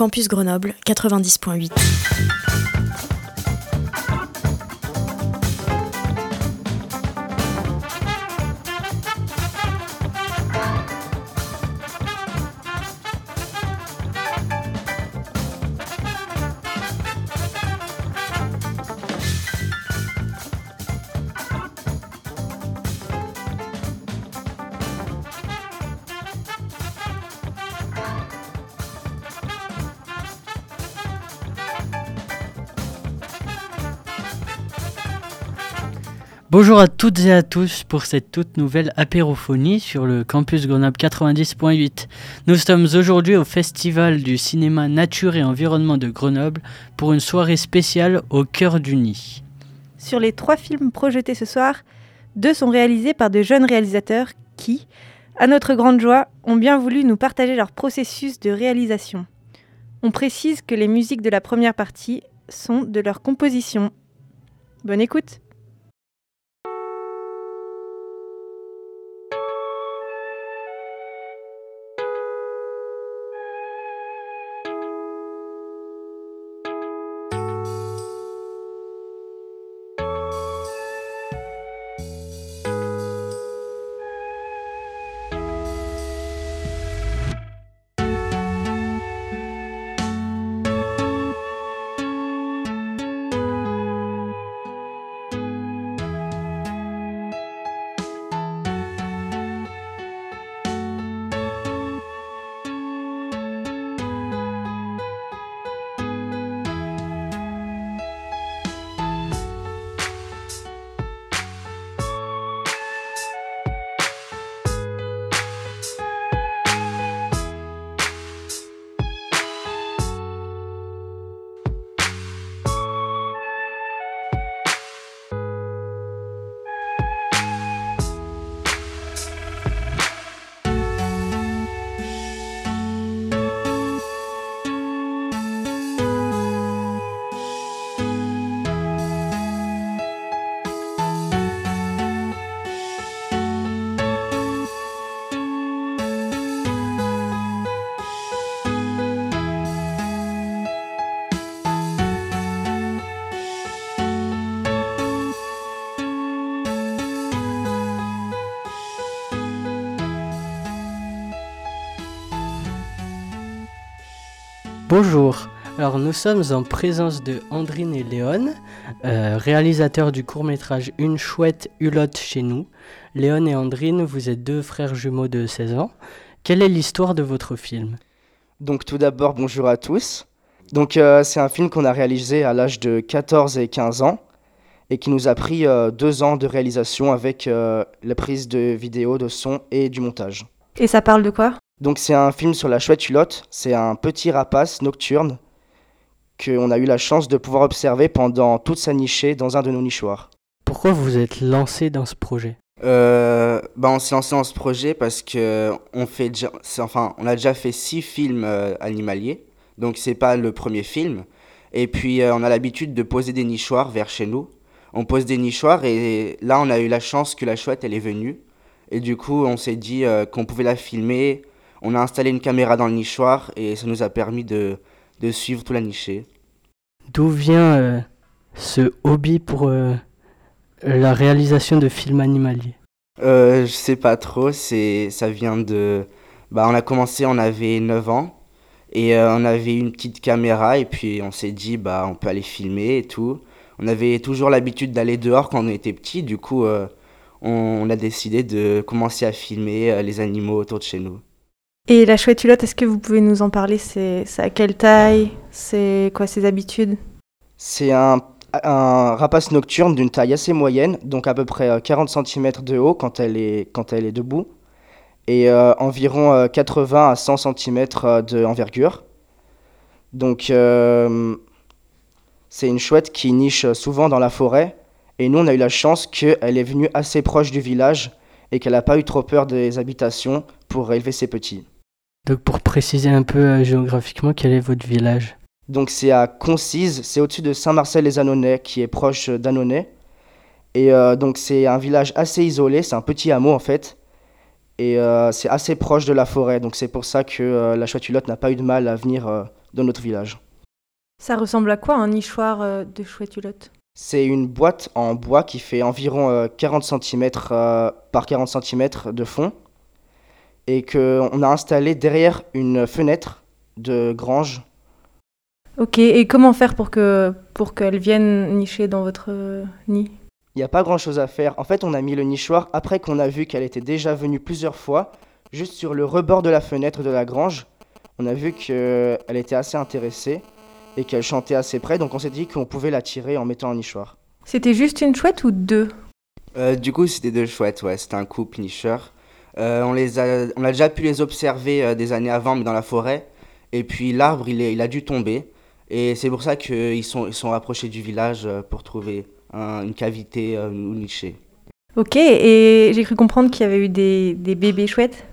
Campus 0.00 0.28
Grenoble 0.28 0.74
90.8. 0.86 2.39
Bonjour 36.60 36.78
à 36.78 36.88
toutes 36.88 37.20
et 37.20 37.32
à 37.32 37.42
tous 37.42 37.84
pour 37.84 38.04
cette 38.04 38.32
toute 38.32 38.58
nouvelle 38.58 38.92
apérophonie 38.98 39.80
sur 39.80 40.04
le 40.04 40.24
campus 40.24 40.66
Grenoble 40.66 40.98
90.8. 40.98 42.06
Nous 42.46 42.56
sommes 42.56 42.84
aujourd'hui 42.84 43.34
au 43.34 43.44
Festival 43.44 44.22
du 44.22 44.36
cinéma 44.36 44.86
nature 44.86 45.36
et 45.36 45.42
environnement 45.42 45.96
de 45.96 46.10
Grenoble 46.10 46.60
pour 46.98 47.14
une 47.14 47.20
soirée 47.20 47.56
spéciale 47.56 48.20
au 48.28 48.44
cœur 48.44 48.78
du 48.78 48.96
nid. 48.96 49.42
Sur 49.96 50.20
les 50.20 50.34
trois 50.34 50.58
films 50.58 50.92
projetés 50.92 51.34
ce 51.34 51.46
soir, 51.46 51.76
deux 52.36 52.52
sont 52.52 52.68
réalisés 52.68 53.14
par 53.14 53.30
de 53.30 53.40
jeunes 53.40 53.64
réalisateurs 53.64 54.28
qui, 54.58 54.86
à 55.38 55.46
notre 55.46 55.72
grande 55.72 55.98
joie, 55.98 56.28
ont 56.44 56.56
bien 56.56 56.76
voulu 56.76 57.04
nous 57.04 57.16
partager 57.16 57.56
leur 57.56 57.72
processus 57.72 58.38
de 58.38 58.50
réalisation. 58.50 59.24
On 60.02 60.10
précise 60.10 60.60
que 60.60 60.74
les 60.74 60.88
musiques 60.88 61.22
de 61.22 61.30
la 61.30 61.40
première 61.40 61.72
partie 61.72 62.22
sont 62.50 62.82
de 62.82 63.00
leur 63.00 63.22
composition. 63.22 63.92
Bonne 64.84 65.00
écoute 65.00 65.40
Bonjour, 164.90 165.46
alors 165.78 166.00
nous 166.00 166.12
sommes 166.12 166.42
en 166.50 166.64
présence 166.64 167.22
de 167.22 167.38
Andrine 167.50 167.94
et 167.94 168.02
Léon, 168.02 168.52
euh, 169.04 169.36
réalisateurs 169.36 170.10
du 170.10 170.24
court-métrage 170.24 170.90
Une 170.98 171.16
chouette 171.16 171.70
hulotte 171.78 172.18
chez 172.18 172.42
nous. 172.42 172.66
Léon 173.14 173.46
et 173.46 173.54
Andrine, 173.54 174.02
vous 174.02 174.28
êtes 174.28 174.42
deux 174.42 174.62
frères 174.62 174.96
jumeaux 174.96 175.28
de 175.28 175.46
16 175.46 175.74
ans. 175.74 175.92
Quelle 176.42 176.60
est 176.60 176.68
l'histoire 176.68 177.14
de 177.14 177.22
votre 177.22 177.54
film? 177.54 177.98
Donc 178.58 178.84
tout 178.84 178.98
d'abord, 178.98 179.34
bonjour 179.34 179.68
à 179.68 179.76
tous. 179.76 180.26
Donc 180.72 180.96
euh, 180.96 181.22
c'est 181.22 181.38
un 181.38 181.48
film 181.48 181.70
qu'on 181.70 181.84
a 181.84 181.92
réalisé 181.92 182.42
à 182.42 182.52
l'âge 182.52 182.80
de 182.80 182.98
14 182.98 183.58
et 183.58 183.68
15 183.68 184.02
ans 184.02 184.18
et 184.90 184.98
qui 184.98 185.10
nous 185.10 185.28
a 185.28 185.36
pris 185.36 185.68
euh, 185.68 185.92
deux 185.92 186.24
ans 186.24 186.36
de 186.36 186.48
réalisation 186.48 187.12
avec 187.12 187.46
euh, 187.46 187.84
la 188.02 188.16
prise 188.16 188.48
de 188.48 188.74
vidéo, 188.76 189.18
de 189.18 189.28
son 189.28 189.60
et 189.70 189.88
du 189.88 190.00
montage. 190.00 190.46
Et 190.78 190.88
ça 190.88 191.00
parle 191.00 191.22
de 191.22 191.30
quoi? 191.30 191.54
Donc 191.80 191.98
c'est 191.98 192.14
un 192.14 192.30
film 192.32 192.54
sur 192.54 192.68
la 192.68 192.78
chouette 192.78 193.08
hulotte. 193.08 193.44
C'est 193.50 193.74
un 193.74 193.94
petit 193.94 194.30
rapace 194.30 194.82
nocturne 194.82 195.38
qu'on 196.42 196.70
a 196.70 196.78
eu 196.78 196.84
la 196.84 196.98
chance 196.98 197.28
de 197.28 197.36
pouvoir 197.36 197.62
observer 197.62 198.08
pendant 198.08 198.58
toute 198.58 198.78
sa 198.78 198.92
nichée 198.92 199.34
dans 199.34 199.56
un 199.56 199.62
de 199.62 199.70
nos 199.70 199.82
nichoirs. 199.82 200.30
Pourquoi 200.64 200.92
vous 200.92 201.18
êtes 201.18 201.40
lancé 201.40 201.90
dans 201.90 202.06
ce 202.06 202.14
projet? 202.14 202.56
Euh, 202.82 203.60
bah, 203.76 203.90
on 203.90 203.98
s'est 203.98 204.14
lancé 204.14 204.34
dans 204.34 204.44
ce 204.44 204.54
projet 204.54 204.94
parce 204.94 205.22
que 205.22 205.72
on 205.92 206.06
fait 206.06 206.30
déjà, 206.30 206.50
enfin, 206.78 207.14
on 207.18 207.26
a 207.26 207.34
déjà 207.34 207.52
fait 207.52 207.72
six 207.72 208.00
films 208.00 208.44
euh, 208.44 208.74
animaliers, 208.80 209.44
donc 209.76 209.98
c'est 209.98 210.14
pas 210.14 210.36
le 210.36 210.52
premier 210.52 210.82
film. 210.82 211.24
Et 211.72 211.86
puis 211.86 212.22
euh, 212.22 212.34
on 212.34 212.42
a 212.42 212.48
l'habitude 212.48 212.94
de 212.94 213.02
poser 213.02 213.32
des 213.32 213.44
nichoirs 213.44 213.90
vers 213.90 214.08
chez 214.08 214.26
nous. 214.26 214.48
On 214.92 215.04
pose 215.04 215.24
des 215.24 215.36
nichoirs 215.36 215.84
et 215.84 216.36
là 216.40 216.60
on 216.60 216.70
a 216.70 216.78
eu 216.78 216.88
la 216.88 217.00
chance 217.00 217.34
que 217.34 217.44
la 217.44 217.56
chouette 217.56 217.84
elle 217.84 217.94
est 217.94 218.00
venue. 218.00 218.40
Et 218.90 219.00
du 219.00 219.16
coup 219.16 219.44
on 219.44 219.56
s'est 219.56 219.76
dit 219.76 220.04
euh, 220.04 220.24
qu'on 220.24 220.46
pouvait 220.46 220.64
la 220.64 220.76
filmer. 220.76 221.42
On 221.82 221.94
a 221.94 222.00
installé 222.00 222.30
une 222.30 222.40
caméra 222.40 222.76
dans 222.76 222.86
le 222.86 222.92
nichoir 222.92 223.50
et 223.56 223.76
ça 223.76 223.86
nous 223.86 224.02
a 224.02 224.10
permis 224.10 224.44
de, 224.44 224.78
de 225.20 225.30
suivre 225.30 225.64
tout 225.64 225.72
la 225.72 225.80
nichée. 225.80 226.26
D'où 227.12 227.28
vient 227.28 227.74
euh, 227.76 228.00
ce 228.54 228.92
hobby 229.04 229.38
pour 229.38 229.68
euh, 229.68 229.94
la 230.82 231.14
réalisation 231.14 231.78
de 231.78 231.88
films 231.88 232.20
animaliers? 232.20 232.76
Euh, 233.22 233.66
je 233.66 233.72
sais 233.72 233.96
pas 233.96 234.16
trop, 234.16 234.52
c'est 234.52 235.10
ça 235.10 235.30
vient 235.30 235.56
de 235.56 236.06
bah 236.50 236.66
on 236.68 236.74
a 236.74 236.82
commencé, 236.82 237.26
on 237.26 237.38
avait 237.38 237.80
9 237.80 238.08
ans 238.08 238.40
et 238.92 239.16
euh, 239.16 239.34
on 239.36 239.44
avait 239.44 239.76
une 239.76 239.92
petite 239.92 240.20
caméra 240.20 240.78
et 240.78 240.84
puis 240.84 241.20
on 241.22 241.30
s'est 241.30 241.52
dit 241.52 241.76
bah 241.76 242.06
on 242.08 242.14
peut 242.14 242.28
aller 242.28 242.42
filmer 242.42 242.98
et 242.98 243.04
tout. 243.04 243.40
On 243.78 243.88
avait 243.88 244.18
toujours 244.18 244.50
l'habitude 244.50 244.92
d'aller 244.92 245.16
dehors 245.16 245.48
quand 245.48 245.64
on 245.64 245.68
était 245.68 245.94
petit, 245.94 246.22
du 246.22 246.36
coup 246.36 246.66
on, 246.66 246.88
on 247.42 247.90
a 247.90 247.96
décidé 247.96 248.42
de 248.42 248.82
commencer 248.86 249.24
à 249.24 249.32
filmer 249.32 250.02
les 250.02 250.20
animaux 250.20 250.58
autour 250.58 250.78
de 250.78 250.84
chez 250.84 251.00
nous. 251.00 251.20
Et 251.92 252.06
la 252.06 252.16
chouette 252.16 252.44
hulotte, 252.44 252.62
est-ce 252.62 252.76
que 252.76 252.84
vous 252.84 253.00
pouvez 253.00 253.20
nous 253.20 253.42
en 253.42 253.50
parler? 253.50 253.76
C'est 253.76 254.24
à 254.38 254.48
quelle 254.48 254.76
taille? 254.76 255.32
C'est 255.50 256.12
quoi 256.14 256.28
ses 256.28 256.44
habitudes? 256.44 256.96
C'est 257.56 257.90
un, 257.90 258.22
rapace 258.62 259.50
nocturne 259.50 259.96
d'une 259.96 260.08
taille 260.08 260.32
assez 260.32 260.52
moyenne, 260.52 260.98
donc 261.02 261.26
à 261.26 261.34
peu 261.34 261.44
près 261.44 261.68
euh, 261.68 261.80
40 261.80 262.08
cm 262.08 262.52
de 262.62 262.78
haut 262.78 262.94
quand 262.94 263.18
elle 263.18 263.36
est, 263.36 263.72
quand 263.72 263.92
elle 263.92 264.06
est 264.06 264.12
debout. 264.12 264.46
et 265.26 265.50
euh, 265.50 265.74
environ 265.78 266.32
euh, 266.32 266.46
80 266.46 267.10
à 267.10 267.16
100 267.16 267.56
cm 267.56 267.86
de 268.24 268.44
envergure. 268.44 269.02
Donc 270.12 270.50
euh, 270.50 271.34
c'est 272.50 272.68
une 272.68 272.78
chouette 272.78 273.10
qui 273.10 273.32
niche 273.32 273.72
souvent 273.72 274.08
dans 274.08 274.20
la 274.20 274.30
forêt 274.30 274.76
et 275.18 275.28
nous 275.28 275.40
on 275.40 275.46
a 275.48 275.54
eu 275.54 275.58
la 275.58 275.68
chance 275.68 276.06
qu'elle 276.06 276.56
est 276.56 276.62
venue 276.62 276.88
assez 276.94 277.20
proche 277.22 277.50
du 277.50 277.60
village 277.60 278.12
et 278.52 278.60
qu'elle 278.60 278.74
n'a 278.74 278.82
pas 278.82 278.96
eu 278.96 279.02
trop 279.02 279.24
peur 279.24 279.46
des 279.46 279.78
habitations 279.80 280.44
pour 280.68 280.92
élever 280.92 281.12
ses 281.12 281.26
petits. 281.26 281.66
Donc 282.26 282.40
pour 282.40 282.60
préciser 282.60 283.10
un 283.10 283.22
peu 283.22 283.38
euh, 283.38 283.64
géographiquement, 283.64 284.32
quel 284.32 284.52
est 284.52 284.60
votre 284.60 284.86
village? 284.86 285.36
Donc 285.68 285.90
c'est 285.90 286.10
à 286.10 286.26
Concise, 286.26 287.02
c'est 287.02 287.20
au-dessus 287.20 287.42
de 287.42 287.52
Saint-Marcel-les-Annonais 287.52 288.58
qui 288.58 288.82
est 288.82 288.88
proche 288.88 289.30
d'Annonay. 289.30 289.90
Et 290.74 290.92
euh, 290.92 291.16
donc 291.16 291.38
c'est 291.38 291.66
un 291.66 291.78
village 291.78 292.12
assez 292.16 292.44
isolé, 292.44 292.82
c'est 292.82 292.94
un 292.94 293.00
petit 293.00 293.32
hameau 293.32 293.52
en 293.52 293.58
fait. 293.58 293.96
Et 294.78 294.98
euh, 294.98 295.30
c'est 295.30 295.48
assez 295.48 295.76
proche 295.76 296.06
de 296.06 296.12
la 296.12 296.24
forêt, 296.24 296.58
donc 296.58 296.74
c'est 296.74 296.88
pour 296.88 297.04
ça 297.04 297.22
que 297.22 297.42
euh, 297.42 297.76
la 297.76 297.86
chouette 297.86 298.08
hulotte 298.08 298.28
n'a 298.28 298.36
pas 298.36 298.50
eu 298.50 298.56
de 298.56 298.62
mal 298.62 298.88
à 298.88 298.96
venir 298.96 299.28
euh, 299.28 299.44
dans 299.74 299.84
notre 299.84 300.00
village. 300.00 300.38
Ça 301.22 301.36
ressemble 301.36 301.70
à 301.70 301.76
quoi 301.76 301.96
un 301.96 302.08
nichoir 302.08 302.62
euh, 302.62 302.84
de 302.84 303.02
chouette 303.04 303.36
hulotte 303.36 303.70
C'est 303.94 304.24
une 304.24 304.46
boîte 304.46 304.88
en 304.94 305.14
bois 305.14 305.42
qui 305.42 305.58
fait 305.58 305.82
environ 305.82 306.30
euh, 306.30 306.48
40 306.48 306.82
cm 306.82 307.30
par 308.10 308.26
40 308.26 308.48
cm 308.48 308.88
de 309.12 309.24
fond 309.24 309.52
et 310.70 310.82
qu'on 310.82 311.42
a 311.42 311.48
installé 311.48 311.96
derrière 311.96 312.42
une 312.54 312.86
fenêtre 312.86 313.42
de 313.76 314.12
grange. 314.12 314.62
Ok, 315.78 315.98
et 315.98 316.26
comment 316.28 316.52
faire 316.52 316.76
pour 316.76 316.90
que 316.90 317.34
pour 317.54 317.74
qu'elle 317.74 317.98
vienne 317.98 318.56
nicher 318.56 318.86
dans 318.86 319.02
votre 319.02 319.30
nid? 319.88 320.10
Il 320.54 320.58
n'y 320.58 320.62
a 320.62 320.68
pas 320.68 320.84
grand 320.84 320.98
chose 320.98 321.18
à 321.18 321.26
faire. 321.26 321.54
En 321.58 321.64
fait, 321.64 321.82
on 321.82 321.92
a 321.92 322.00
mis 322.02 322.14
le 322.14 322.22
nichoir 322.22 322.68
après 322.72 323.00
qu'on 323.00 323.18
a 323.18 323.26
vu 323.26 323.46
qu'elle 323.46 323.64
était 323.64 323.80
déjà 323.80 324.14
venue 324.14 324.38
plusieurs 324.38 324.76
fois, 324.76 325.10
juste 325.52 325.72
sur 325.72 325.92
le 325.92 326.04
rebord 326.04 326.42
de 326.42 326.50
la 326.50 326.60
fenêtre 326.60 327.02
de 327.02 327.10
la 327.10 327.24
grange. 327.24 327.66
On 328.20 328.26
a 328.26 328.34
vu 328.34 328.52
qu'elle 328.52 329.18
était 329.36 329.56
assez 329.56 329.76
intéressée 329.76 330.40
et 330.96 331.04
qu'elle 331.04 331.22
chantait 331.22 331.56
assez 331.56 331.80
près, 331.80 331.98
donc 331.98 332.14
on 332.14 332.20
s'est 332.20 332.30
dit 332.30 332.46
qu'on 332.46 332.64
pouvait 332.64 332.90
la 332.90 333.02
tirer 333.02 333.36
en 333.36 333.44
mettant 333.44 333.70
un 333.70 333.74
nichoir. 333.74 334.18
C'était 334.44 334.74
juste 334.74 335.00
une 335.00 335.16
chouette 335.16 335.42
ou 335.42 335.50
deux? 335.50 335.88
Euh, 336.56 336.76
du 336.76 336.92
coup, 336.92 337.08
c'était 337.08 337.30
deux 337.32 337.46
chouettes, 337.46 337.82
ouais, 337.82 337.96
c'était 337.96 338.16
un 338.16 338.24
couple 338.24 338.60
nicheur. 338.60 339.12
Euh, 339.58 339.82
on, 339.82 339.92
les 339.92 340.18
a, 340.18 340.46
on 340.56 340.64
a 340.64 340.72
déjà 340.72 340.88
pu 340.88 341.02
les 341.02 341.20
observer 341.20 341.82
euh, 341.84 341.94
des 341.94 342.12
années 342.12 342.30
avant, 342.30 342.54
mais 342.56 342.64
dans 342.64 342.72
la 342.72 342.82
forêt. 342.82 343.26
Et 343.72 343.84
puis 343.84 344.12
l'arbre, 344.12 344.48
il, 344.48 344.60
est- 344.60 344.72
il 344.72 344.80
a 344.80 344.88
dû 344.88 345.04
tomber. 345.04 345.46
Et 345.88 346.14
c'est 346.14 346.30
pour 346.30 346.42
ça 346.42 346.56
qu'ils 346.56 347.04
sont, 347.04 347.26
ils 347.26 347.34
sont 347.34 347.50
rapprochés 347.50 347.88
du 347.88 348.00
village 348.02 348.42
euh, 348.46 348.62
pour 348.62 348.82
trouver 348.82 349.26
un- 349.52 349.82
une 349.82 349.94
cavité 349.94 350.56
euh, 350.56 350.68
ou 350.68 350.94
nicher. 350.94 351.36
Ok, 351.96 352.14
et 352.16 352.92
j'ai 352.94 353.02
cru 353.02 353.16
comprendre 353.16 353.50
qu'il 353.50 353.62
y 353.62 353.66
avait 353.66 353.84
eu 353.84 353.88
des, 353.88 354.34
des 354.34 354.54
bébés 354.54 354.86
chouettes. 354.86 355.24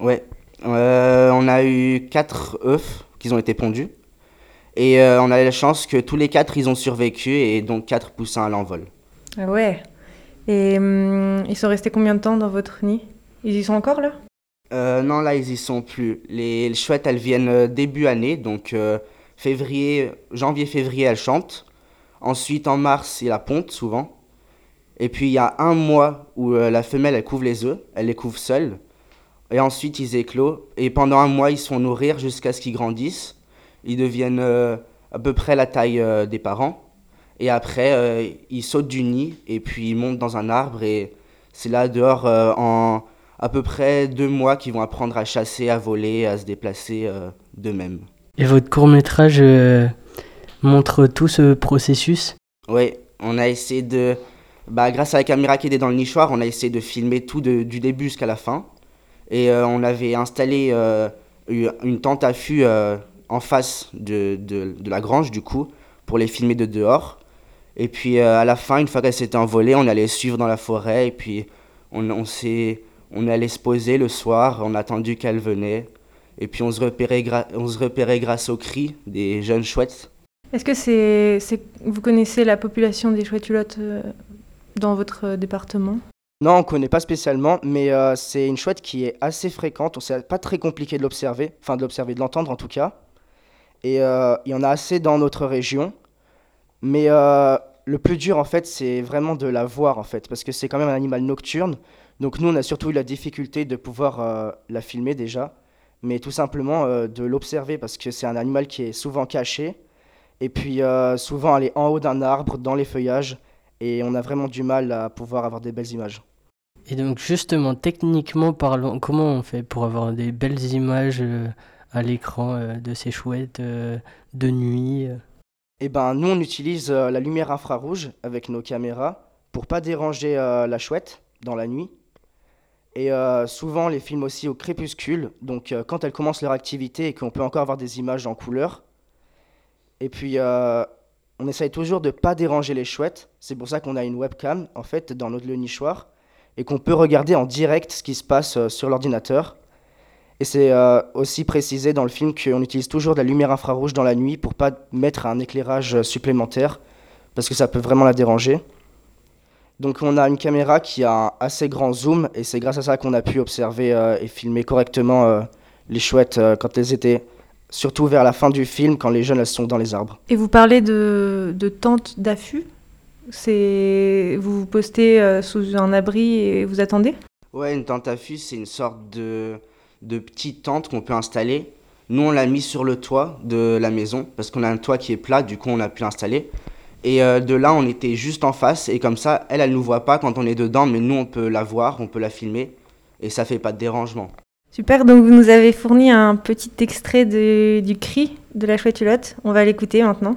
Ouais, 0.00 0.22
Euh, 0.64 1.30
on 1.32 1.48
a 1.48 1.64
eu 1.64 2.06
quatre 2.10 2.58
œufs 2.64 3.04
qui 3.18 3.32
ont 3.32 3.38
été 3.38 3.52
pondus. 3.54 3.88
Et 4.76 5.00
euh, 5.00 5.20
on 5.22 5.30
a 5.30 5.40
eu 5.40 5.44
la 5.44 5.50
chance 5.50 5.86
que 5.86 5.96
tous 5.98 6.16
les 6.16 6.28
quatre, 6.28 6.56
ils 6.56 6.68
ont 6.68 6.74
survécu 6.74 7.30
et 7.30 7.62
donc 7.62 7.86
quatre 7.86 8.10
poussins 8.10 8.44
à 8.44 8.48
l'envol. 8.48 8.84
Ah 9.38 9.46
ouais. 9.46 9.82
Et 10.48 10.76
hum, 10.78 11.44
ils 11.48 11.56
sont 11.56 11.68
restés 11.68 11.90
combien 11.90 12.14
de 12.14 12.20
temps 12.20 12.36
dans 12.36 12.48
votre 12.48 12.84
nid? 12.84 13.00
Ils 13.44 13.56
y 13.56 13.64
sont 13.64 13.74
encore 13.74 14.00
là? 14.00 14.12
Euh, 14.72 15.02
non, 15.02 15.20
là, 15.20 15.34
ils 15.34 15.50
y 15.50 15.56
sont 15.56 15.82
plus. 15.82 16.22
Les, 16.28 16.72
chouettes, 16.74 17.06
elles 17.06 17.16
viennent 17.16 17.48
euh, 17.48 17.66
début 17.66 18.06
année, 18.06 18.36
donc 18.36 18.72
euh, 18.72 18.98
février, 19.36 20.12
janvier-février, 20.30 21.04
elles 21.04 21.16
chantent. 21.16 21.66
Ensuite, 22.20 22.68
en 22.68 22.76
mars, 22.76 23.20
il 23.20 23.28
la 23.28 23.38
ponte, 23.38 23.70
souvent. 23.70 24.16
Et 24.98 25.08
puis, 25.08 25.26
il 25.26 25.32
y 25.32 25.38
a 25.38 25.56
un 25.58 25.74
mois 25.74 26.32
où 26.36 26.52
la 26.52 26.82
femelle, 26.84 27.16
elle 27.16 27.24
couvre 27.24 27.42
les 27.42 27.64
œufs, 27.64 27.78
elle 27.96 28.06
les 28.06 28.14
couvre 28.14 28.38
seule. 28.38 28.78
Et 29.50 29.58
ensuite, 29.58 29.98
ils 29.98 30.14
éclosent. 30.14 30.60
Et 30.76 30.90
pendant 30.90 31.18
un 31.18 31.26
mois, 31.26 31.50
ils 31.50 31.58
se 31.58 31.68
font 31.68 31.80
nourrir 31.80 32.20
jusqu'à 32.20 32.52
ce 32.52 32.60
qu'ils 32.60 32.74
grandissent. 32.74 33.36
Ils 33.82 33.96
deviennent 33.96 34.38
à 34.38 35.18
peu 35.18 35.32
près 35.32 35.56
la 35.56 35.66
taille 35.66 36.00
des 36.28 36.38
parents. 36.38 36.92
Et 37.40 37.50
après, 37.50 38.38
ils 38.50 38.62
sautent 38.62 38.86
du 38.86 39.02
nid 39.02 39.34
et 39.48 39.58
puis 39.58 39.90
ils 39.90 39.96
montent 39.96 40.18
dans 40.18 40.36
un 40.36 40.48
arbre. 40.48 40.84
Et 40.84 41.12
c'est 41.52 41.70
là, 41.70 41.88
dehors, 41.88 42.26
en 42.26 43.02
à 43.42 43.48
peu 43.48 43.62
près 43.62 44.06
deux 44.06 44.28
mois 44.28 44.56
qu'ils 44.56 44.72
vont 44.72 44.80
apprendre 44.80 45.16
à 45.18 45.24
chasser, 45.24 45.68
à 45.68 45.76
voler, 45.76 46.26
à 46.26 46.38
se 46.38 46.44
déplacer 46.44 47.06
euh, 47.06 47.28
d'eux-mêmes. 47.56 48.00
Et 48.38 48.44
votre 48.44 48.70
court 48.70 48.86
métrage 48.86 49.40
euh, 49.40 49.88
montre 50.62 51.08
tout 51.08 51.26
ce 51.28 51.52
processus? 51.52 52.36
Oui, 52.68 52.94
on 53.20 53.36
a 53.38 53.48
essayé 53.48 53.82
de... 53.82 54.16
Bah, 54.68 54.92
grâce 54.92 55.12
à 55.14 55.18
la 55.18 55.24
caméra 55.24 55.58
qui 55.58 55.66
était 55.66 55.76
dans 55.76 55.88
le 55.88 55.96
nichoir, 55.96 56.30
on 56.30 56.40
a 56.40 56.46
essayé 56.46 56.70
de 56.70 56.78
filmer 56.78 57.26
tout 57.26 57.40
de- 57.40 57.64
du 57.64 57.80
début 57.80 58.04
jusqu'à 58.04 58.26
la 58.26 58.36
fin. 58.36 58.64
Et 59.28 59.50
euh, 59.50 59.66
on 59.66 59.82
avait 59.82 60.14
installé 60.14 60.70
euh, 60.72 61.08
une 61.48 62.00
tente 62.00 62.22
à 62.22 62.32
fût 62.32 62.64
en 63.28 63.40
face 63.40 63.90
de, 63.92 64.36
de- 64.36 64.76
de 64.78 64.90
la 64.90 65.00
grange, 65.00 65.32
du 65.32 65.42
coup, 65.42 65.66
pour 66.06 66.16
les 66.16 66.28
filmer 66.28 66.54
de 66.54 66.64
dehors. 66.66 67.18
Et 67.76 67.88
puis 67.88 68.18
euh, 68.18 68.38
à 68.38 68.44
la 68.44 68.54
fin, 68.54 68.78
une 68.78 68.86
fois 68.86 69.02
qu'elle 69.02 69.12
s'était 69.12 69.36
envolée, 69.36 69.74
on 69.74 69.88
allait 69.88 70.06
suivre 70.06 70.38
dans 70.38 70.46
la 70.46 70.56
forêt. 70.56 71.08
Et 71.08 71.10
puis 71.10 71.46
on, 71.90 72.08
on, 72.10 72.24
s'est- 72.24 72.82
on 73.14 73.26
est 73.28 73.32
allé 73.32 73.48
se 73.48 73.58
poser 73.58 73.98
le 73.98 74.08
soir, 74.08 74.62
on 74.64 74.74
a 74.74 74.80
attendu 74.80 75.16
qu'elle 75.16 75.38
venait. 75.38 75.88
Et 76.38 76.48
puis 76.48 76.62
on 76.62 76.72
se 76.72 76.80
repérait, 76.80 77.24
on 77.54 77.68
se 77.68 77.78
repérait 77.78 78.20
grâce 78.20 78.48
aux 78.48 78.56
cris 78.56 78.96
des 79.06 79.42
jeunes 79.42 79.64
chouettes. 79.64 80.10
Est-ce 80.52 80.64
que 80.64 80.74
c'est, 80.74 81.60
vous 81.84 82.00
connaissez 82.00 82.44
la 82.44 82.56
population 82.56 83.10
des 83.12 83.24
chouettes 83.24 83.48
hulottes 83.48 83.76
euh, 83.78 84.02
dans 84.76 84.94
votre 84.94 85.26
euh, 85.28 85.36
département? 85.36 85.98
Non, 86.42 86.54
on 86.54 86.58
ne 86.58 86.62
connaît 86.62 86.88
pas 86.88 87.00
spécialement, 87.00 87.60
mais 87.62 87.92
euh, 87.92 88.16
c'est 88.16 88.48
une 88.48 88.56
chouette 88.56 88.80
qui 88.80 89.04
est 89.04 89.16
assez 89.20 89.48
fréquente. 89.48 89.98
C'est 90.00 90.26
pas 90.26 90.38
très 90.38 90.58
compliqué 90.58 90.98
de 90.98 91.02
l'observer, 91.02 91.52
enfin 91.60 91.76
de 91.76 91.82
l'observer, 91.82 92.14
de 92.14 92.20
l'entendre 92.20 92.50
en 92.50 92.56
tout 92.56 92.68
cas. 92.68 92.96
Et 93.84 94.02
euh, 94.02 94.36
il 94.44 94.52
y 94.52 94.54
en 94.54 94.62
a 94.62 94.68
assez 94.68 94.98
dans 94.98 95.18
notre 95.18 95.46
région. 95.46 95.92
Mais 96.82 97.04
euh, 97.08 97.56
le 97.84 97.98
plus 97.98 98.16
dur, 98.16 98.38
en 98.38 98.44
fait, 98.44 98.66
c'est 98.66 99.02
vraiment 99.02 99.36
de 99.36 99.46
la 99.46 99.64
voir, 99.64 99.98
en 99.98 100.02
fait, 100.02 100.28
parce 100.28 100.42
que 100.42 100.50
c'est 100.50 100.68
quand 100.68 100.78
même 100.78 100.88
un 100.88 100.94
animal 100.94 101.22
nocturne. 101.22 101.76
Donc 102.22 102.38
nous, 102.38 102.50
on 102.50 102.54
a 102.54 102.62
surtout 102.62 102.90
eu 102.90 102.92
la 102.92 103.02
difficulté 103.02 103.64
de 103.64 103.74
pouvoir 103.74 104.20
euh, 104.20 104.52
la 104.68 104.80
filmer 104.80 105.16
déjà, 105.16 105.56
mais 106.02 106.20
tout 106.20 106.30
simplement 106.30 106.84
euh, 106.84 107.08
de 107.08 107.24
l'observer, 107.24 107.78
parce 107.78 107.96
que 107.96 108.12
c'est 108.12 108.28
un 108.28 108.36
animal 108.36 108.68
qui 108.68 108.84
est 108.84 108.92
souvent 108.92 109.26
caché. 109.26 109.74
Et 110.40 110.48
puis 110.48 110.82
euh, 110.82 111.16
souvent, 111.16 111.56
elle 111.56 111.64
est 111.64 111.72
en 111.76 111.88
haut 111.88 111.98
d'un 111.98 112.22
arbre, 112.22 112.58
dans 112.58 112.76
les 112.76 112.84
feuillages, 112.84 113.38
et 113.80 114.02
on 114.04 114.14
a 114.14 114.20
vraiment 114.20 114.46
du 114.46 114.62
mal 114.62 114.92
à 114.92 115.10
pouvoir 115.10 115.44
avoir 115.44 115.60
des 115.60 115.72
belles 115.72 115.90
images. 115.90 116.22
Et 116.86 116.94
donc 116.94 117.18
justement, 117.18 117.74
techniquement 117.74 118.52
parlant, 118.52 119.00
comment 119.00 119.26
on 119.26 119.42
fait 119.42 119.64
pour 119.64 119.82
avoir 119.82 120.12
des 120.12 120.30
belles 120.30 120.62
images 120.74 121.24
à 121.90 122.02
l'écran 122.02 122.76
de 122.80 122.94
ces 122.94 123.10
chouettes 123.10 123.60
de 123.60 124.50
nuit 124.50 125.08
Eh 125.80 125.88
ben, 125.88 126.14
nous, 126.14 126.28
on 126.28 126.38
utilise 126.38 126.88
la 126.88 127.18
lumière 127.18 127.50
infrarouge 127.50 128.12
avec 128.22 128.48
nos 128.48 128.62
caméras 128.62 129.28
pour 129.50 129.66
pas 129.66 129.80
déranger 129.80 130.36
la 130.36 130.78
chouette 130.78 131.20
dans 131.44 131.56
la 131.56 131.66
nuit. 131.66 131.90
Et 132.94 133.10
euh, 133.10 133.46
souvent, 133.46 133.88
les 133.88 134.00
filme 134.00 134.22
aussi 134.22 134.48
au 134.48 134.54
crépuscule, 134.54 135.30
donc 135.40 135.72
euh, 135.72 135.82
quand 135.82 136.04
elles 136.04 136.12
commencent 136.12 136.42
leur 136.42 136.52
activité 136.52 137.06
et 137.06 137.14
qu'on 137.14 137.30
peut 137.30 137.42
encore 137.42 137.62
avoir 137.62 137.78
des 137.78 137.98
images 137.98 138.26
en 138.26 138.34
couleur. 138.34 138.82
Et 140.00 140.10
puis, 140.10 140.38
euh, 140.38 140.84
on 141.38 141.48
essaye 141.48 141.70
toujours 141.70 142.02
de 142.02 142.10
pas 142.10 142.34
déranger 142.34 142.74
les 142.74 142.84
chouettes. 142.84 143.30
C'est 143.40 143.54
pour 143.54 143.68
ça 143.68 143.80
qu'on 143.80 143.96
a 143.96 144.04
une 144.04 144.16
webcam, 144.16 144.68
en 144.74 144.82
fait, 144.82 145.12
dans 145.14 145.30
notre 145.30 145.46
le 145.46 145.56
nichoir, 145.56 146.08
et 146.58 146.64
qu'on 146.64 146.78
peut 146.78 146.92
regarder 146.92 147.34
en 147.34 147.46
direct 147.46 147.92
ce 147.92 148.02
qui 148.02 148.14
se 148.14 148.24
passe 148.24 148.68
sur 148.68 148.90
l'ordinateur. 148.90 149.56
Et 150.38 150.44
c'est 150.44 150.72
aussi 151.14 151.44
précisé 151.44 151.92
dans 151.92 152.02
le 152.02 152.10
film 152.10 152.34
qu'on 152.34 152.62
utilise 152.62 152.88
toujours 152.88 153.14
de 153.14 153.20
la 153.20 153.24
lumière 153.24 153.52
infrarouge 153.52 153.94
dans 153.94 154.02
la 154.02 154.16
nuit 154.16 154.36
pour 154.36 154.54
pas 154.54 154.72
mettre 154.90 155.26
un 155.26 155.38
éclairage 155.38 156.02
supplémentaire, 156.02 156.80
parce 157.34 157.48
que 157.48 157.54
ça 157.54 157.68
peut 157.68 157.78
vraiment 157.78 158.04
la 158.04 158.12
déranger. 158.12 158.60
Donc 159.82 159.98
on 160.00 160.16
a 160.16 160.28
une 160.28 160.38
caméra 160.38 160.78
qui 160.78 161.02
a 161.02 161.12
un 161.12 161.30
assez 161.40 161.68
grand 161.68 161.92
zoom, 161.92 162.28
et 162.36 162.44
c'est 162.44 162.60
grâce 162.60 162.78
à 162.78 162.82
ça 162.82 162.96
qu'on 162.96 163.12
a 163.14 163.20
pu 163.20 163.40
observer 163.40 163.92
euh, 163.92 164.16
et 164.22 164.28
filmer 164.28 164.62
correctement 164.62 165.24
euh, 165.24 165.40
les 165.90 165.98
chouettes 165.98 166.38
euh, 166.38 166.54
quand 166.54 166.78
elles 166.78 166.92
étaient, 166.92 167.24
surtout 167.68 168.06
vers 168.06 168.22
la 168.22 168.32
fin 168.32 168.48
du 168.48 168.64
film, 168.64 168.96
quand 168.96 169.10
les 169.10 169.24
jeunes 169.24 169.40
elles 169.40 169.46
sont 169.46 169.64
dans 169.64 169.78
les 169.78 169.92
arbres. 169.92 170.20
Et 170.28 170.36
vous 170.36 170.46
parlez 170.46 170.82
de, 170.82 171.52
de 171.56 171.68
tente 171.68 172.20
d'affût 172.20 172.64
c'est, 173.30 174.38
Vous 174.40 174.60
vous 174.60 174.66
postez 174.66 175.20
euh, 175.20 175.42
sous 175.42 175.76
un 175.76 175.92
abri 175.92 176.38
et 176.38 176.64
vous 176.64 176.78
attendez? 176.78 177.16
Ouais, 177.52 177.74
une 177.74 177.84
tente 177.84 178.06
à 178.06 178.16
fût, 178.16 178.38
c'est 178.38 178.54
une 178.54 178.66
sorte 178.66 179.10
de, 179.10 179.54
de 180.00 180.20
petite 180.20 180.62
tente 180.62 180.90
qu'on 180.90 181.00
peut 181.00 181.12
installer. 181.12 181.72
Nous, 182.08 182.22
on 182.22 182.30
l'a 182.30 182.46
mis 182.46 182.60
sur 182.60 182.84
le 182.84 183.00
toit 183.00 183.40
de 183.42 183.78
la 183.80 183.90
maison, 183.90 184.28
parce 184.36 184.52
qu'on 184.52 184.62
a 184.62 184.68
un 184.68 184.76
toit 184.76 184.96
qui 184.96 185.12
est 185.12 185.16
plat, 185.16 185.42
du 185.42 185.58
coup, 185.58 185.70
on 185.70 185.80
a 185.80 185.88
pu 185.88 186.04
l'installer. 186.04 186.50
Et 187.04 187.22
euh, 187.22 187.40
de 187.40 187.54
là, 187.54 187.72
on 187.74 187.86
était 187.86 188.14
juste 188.14 188.44
en 188.44 188.52
face, 188.52 188.88
et 188.88 188.98
comme 189.00 189.16
ça, 189.16 189.46
elle, 189.48 189.60
elle 189.60 189.72
nous 189.72 189.82
voit 189.82 190.04
pas 190.04 190.18
quand 190.18 190.38
on 190.38 190.46
est 190.46 190.54
dedans, 190.54 190.86
mais 190.86 191.00
nous, 191.00 191.16
on 191.16 191.24
peut 191.26 191.48
la 191.48 191.64
voir, 191.64 192.00
on 192.00 192.06
peut 192.06 192.20
la 192.20 192.30
filmer, 192.30 192.74
et 193.20 193.28
ça 193.30 193.44
fait 193.44 193.58
pas 193.58 193.72
de 193.72 193.78
dérangement. 193.78 194.28
Super, 194.70 195.04
donc 195.04 195.22
vous 195.24 195.34
nous 195.34 195.48
avez 195.48 195.72
fourni 195.72 196.10
un 196.10 196.36
petit 196.36 196.70
extrait 196.80 197.24
de- 197.26 197.80
du 197.80 197.98
cri 197.98 198.38
de 198.54 198.66
la 198.66 198.76
chouette 198.76 199.00
hulotte. 199.00 199.36
On 199.44 199.52
va 199.52 199.64
l'écouter 199.64 200.02
maintenant. 200.02 200.36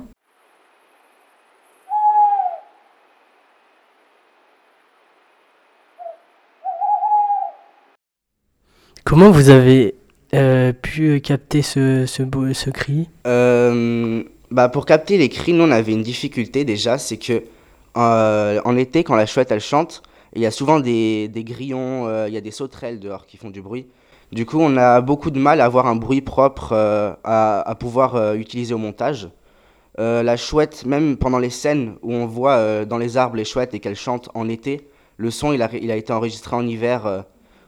Comment 9.04 9.30
vous 9.32 9.50
avez 9.50 9.96
euh, 10.34 10.74
pu 10.74 11.22
capter 11.22 11.62
ce, 11.62 12.06
ce, 12.06 12.24
beau- 12.24 12.54
ce 12.54 12.70
cri? 12.72 13.08
Euh, 13.28 14.24
bah 14.52 14.70
pour 14.70 14.86
capter 14.86 15.18
les 15.18 15.30
cris, 15.30 15.54
nous 15.54 15.64
on 15.64 15.72
avait 15.72 15.92
une 15.92 16.04
difficulté 16.04 16.66
déjà, 16.66 16.98
c'est 16.98 17.18
que 17.18 17.44
euh, 17.98 18.60
en 18.66 18.76
été, 18.78 19.04
quand 19.04 19.16
la 19.16 19.26
chouette 19.26 19.52
elle 19.52 19.62
chante, 19.62 20.04
il 20.36 20.42
y 20.42 20.46
a 20.46 20.52
souvent 20.52 20.80
des, 20.80 21.28
des 21.30 21.44
grillons, 21.44 22.08
euh, 22.08 22.28
il 22.28 22.34
y 22.34 22.38
a 22.38 22.42
des 22.42 22.52
sauterelles 22.52 23.00
dehors 23.00 23.26
qui 23.26 23.38
font 23.38 23.50
du 23.50 23.62
bruit. 23.62 23.88
Du 24.32 24.46
coup, 24.46 24.60
on 24.60 24.76
a 24.76 25.02
beaucoup 25.02 25.32
de 25.32 25.40
mal 25.40 25.62
à 25.62 25.66
avoir 25.66 25.88
un 25.88 25.96
bruit 25.96 26.22
propre 26.22 26.70
euh, 26.74 27.14
à, 27.24 27.76
pouvoir 27.80 28.34
utiliser 28.34 28.74
au 28.74 28.78
montage. 28.78 29.30
La 29.98 30.36
chouette, 30.36 30.86
même 30.86 31.16
pendant 31.16 31.40
les 31.40 31.50
scènes 31.50 31.96
où 32.02 32.14
on 32.14 32.26
voit 32.26 32.84
dans 32.84 32.98
les 32.98 33.16
arbres 33.16 33.38
les 33.38 33.46
chouettes 33.46 33.74
et 33.74 33.80
qu'elles 33.80 33.96
chantent 33.96 34.30
en 34.34 34.50
été, 34.50 34.90
le 35.16 35.32
son 35.32 35.54
il 35.54 35.62
a, 35.62 35.70
il 35.74 35.90
a 35.90 35.96
été 35.96 36.12
enregistré 36.12 36.54
en 36.54 36.68
hiver 36.68 37.24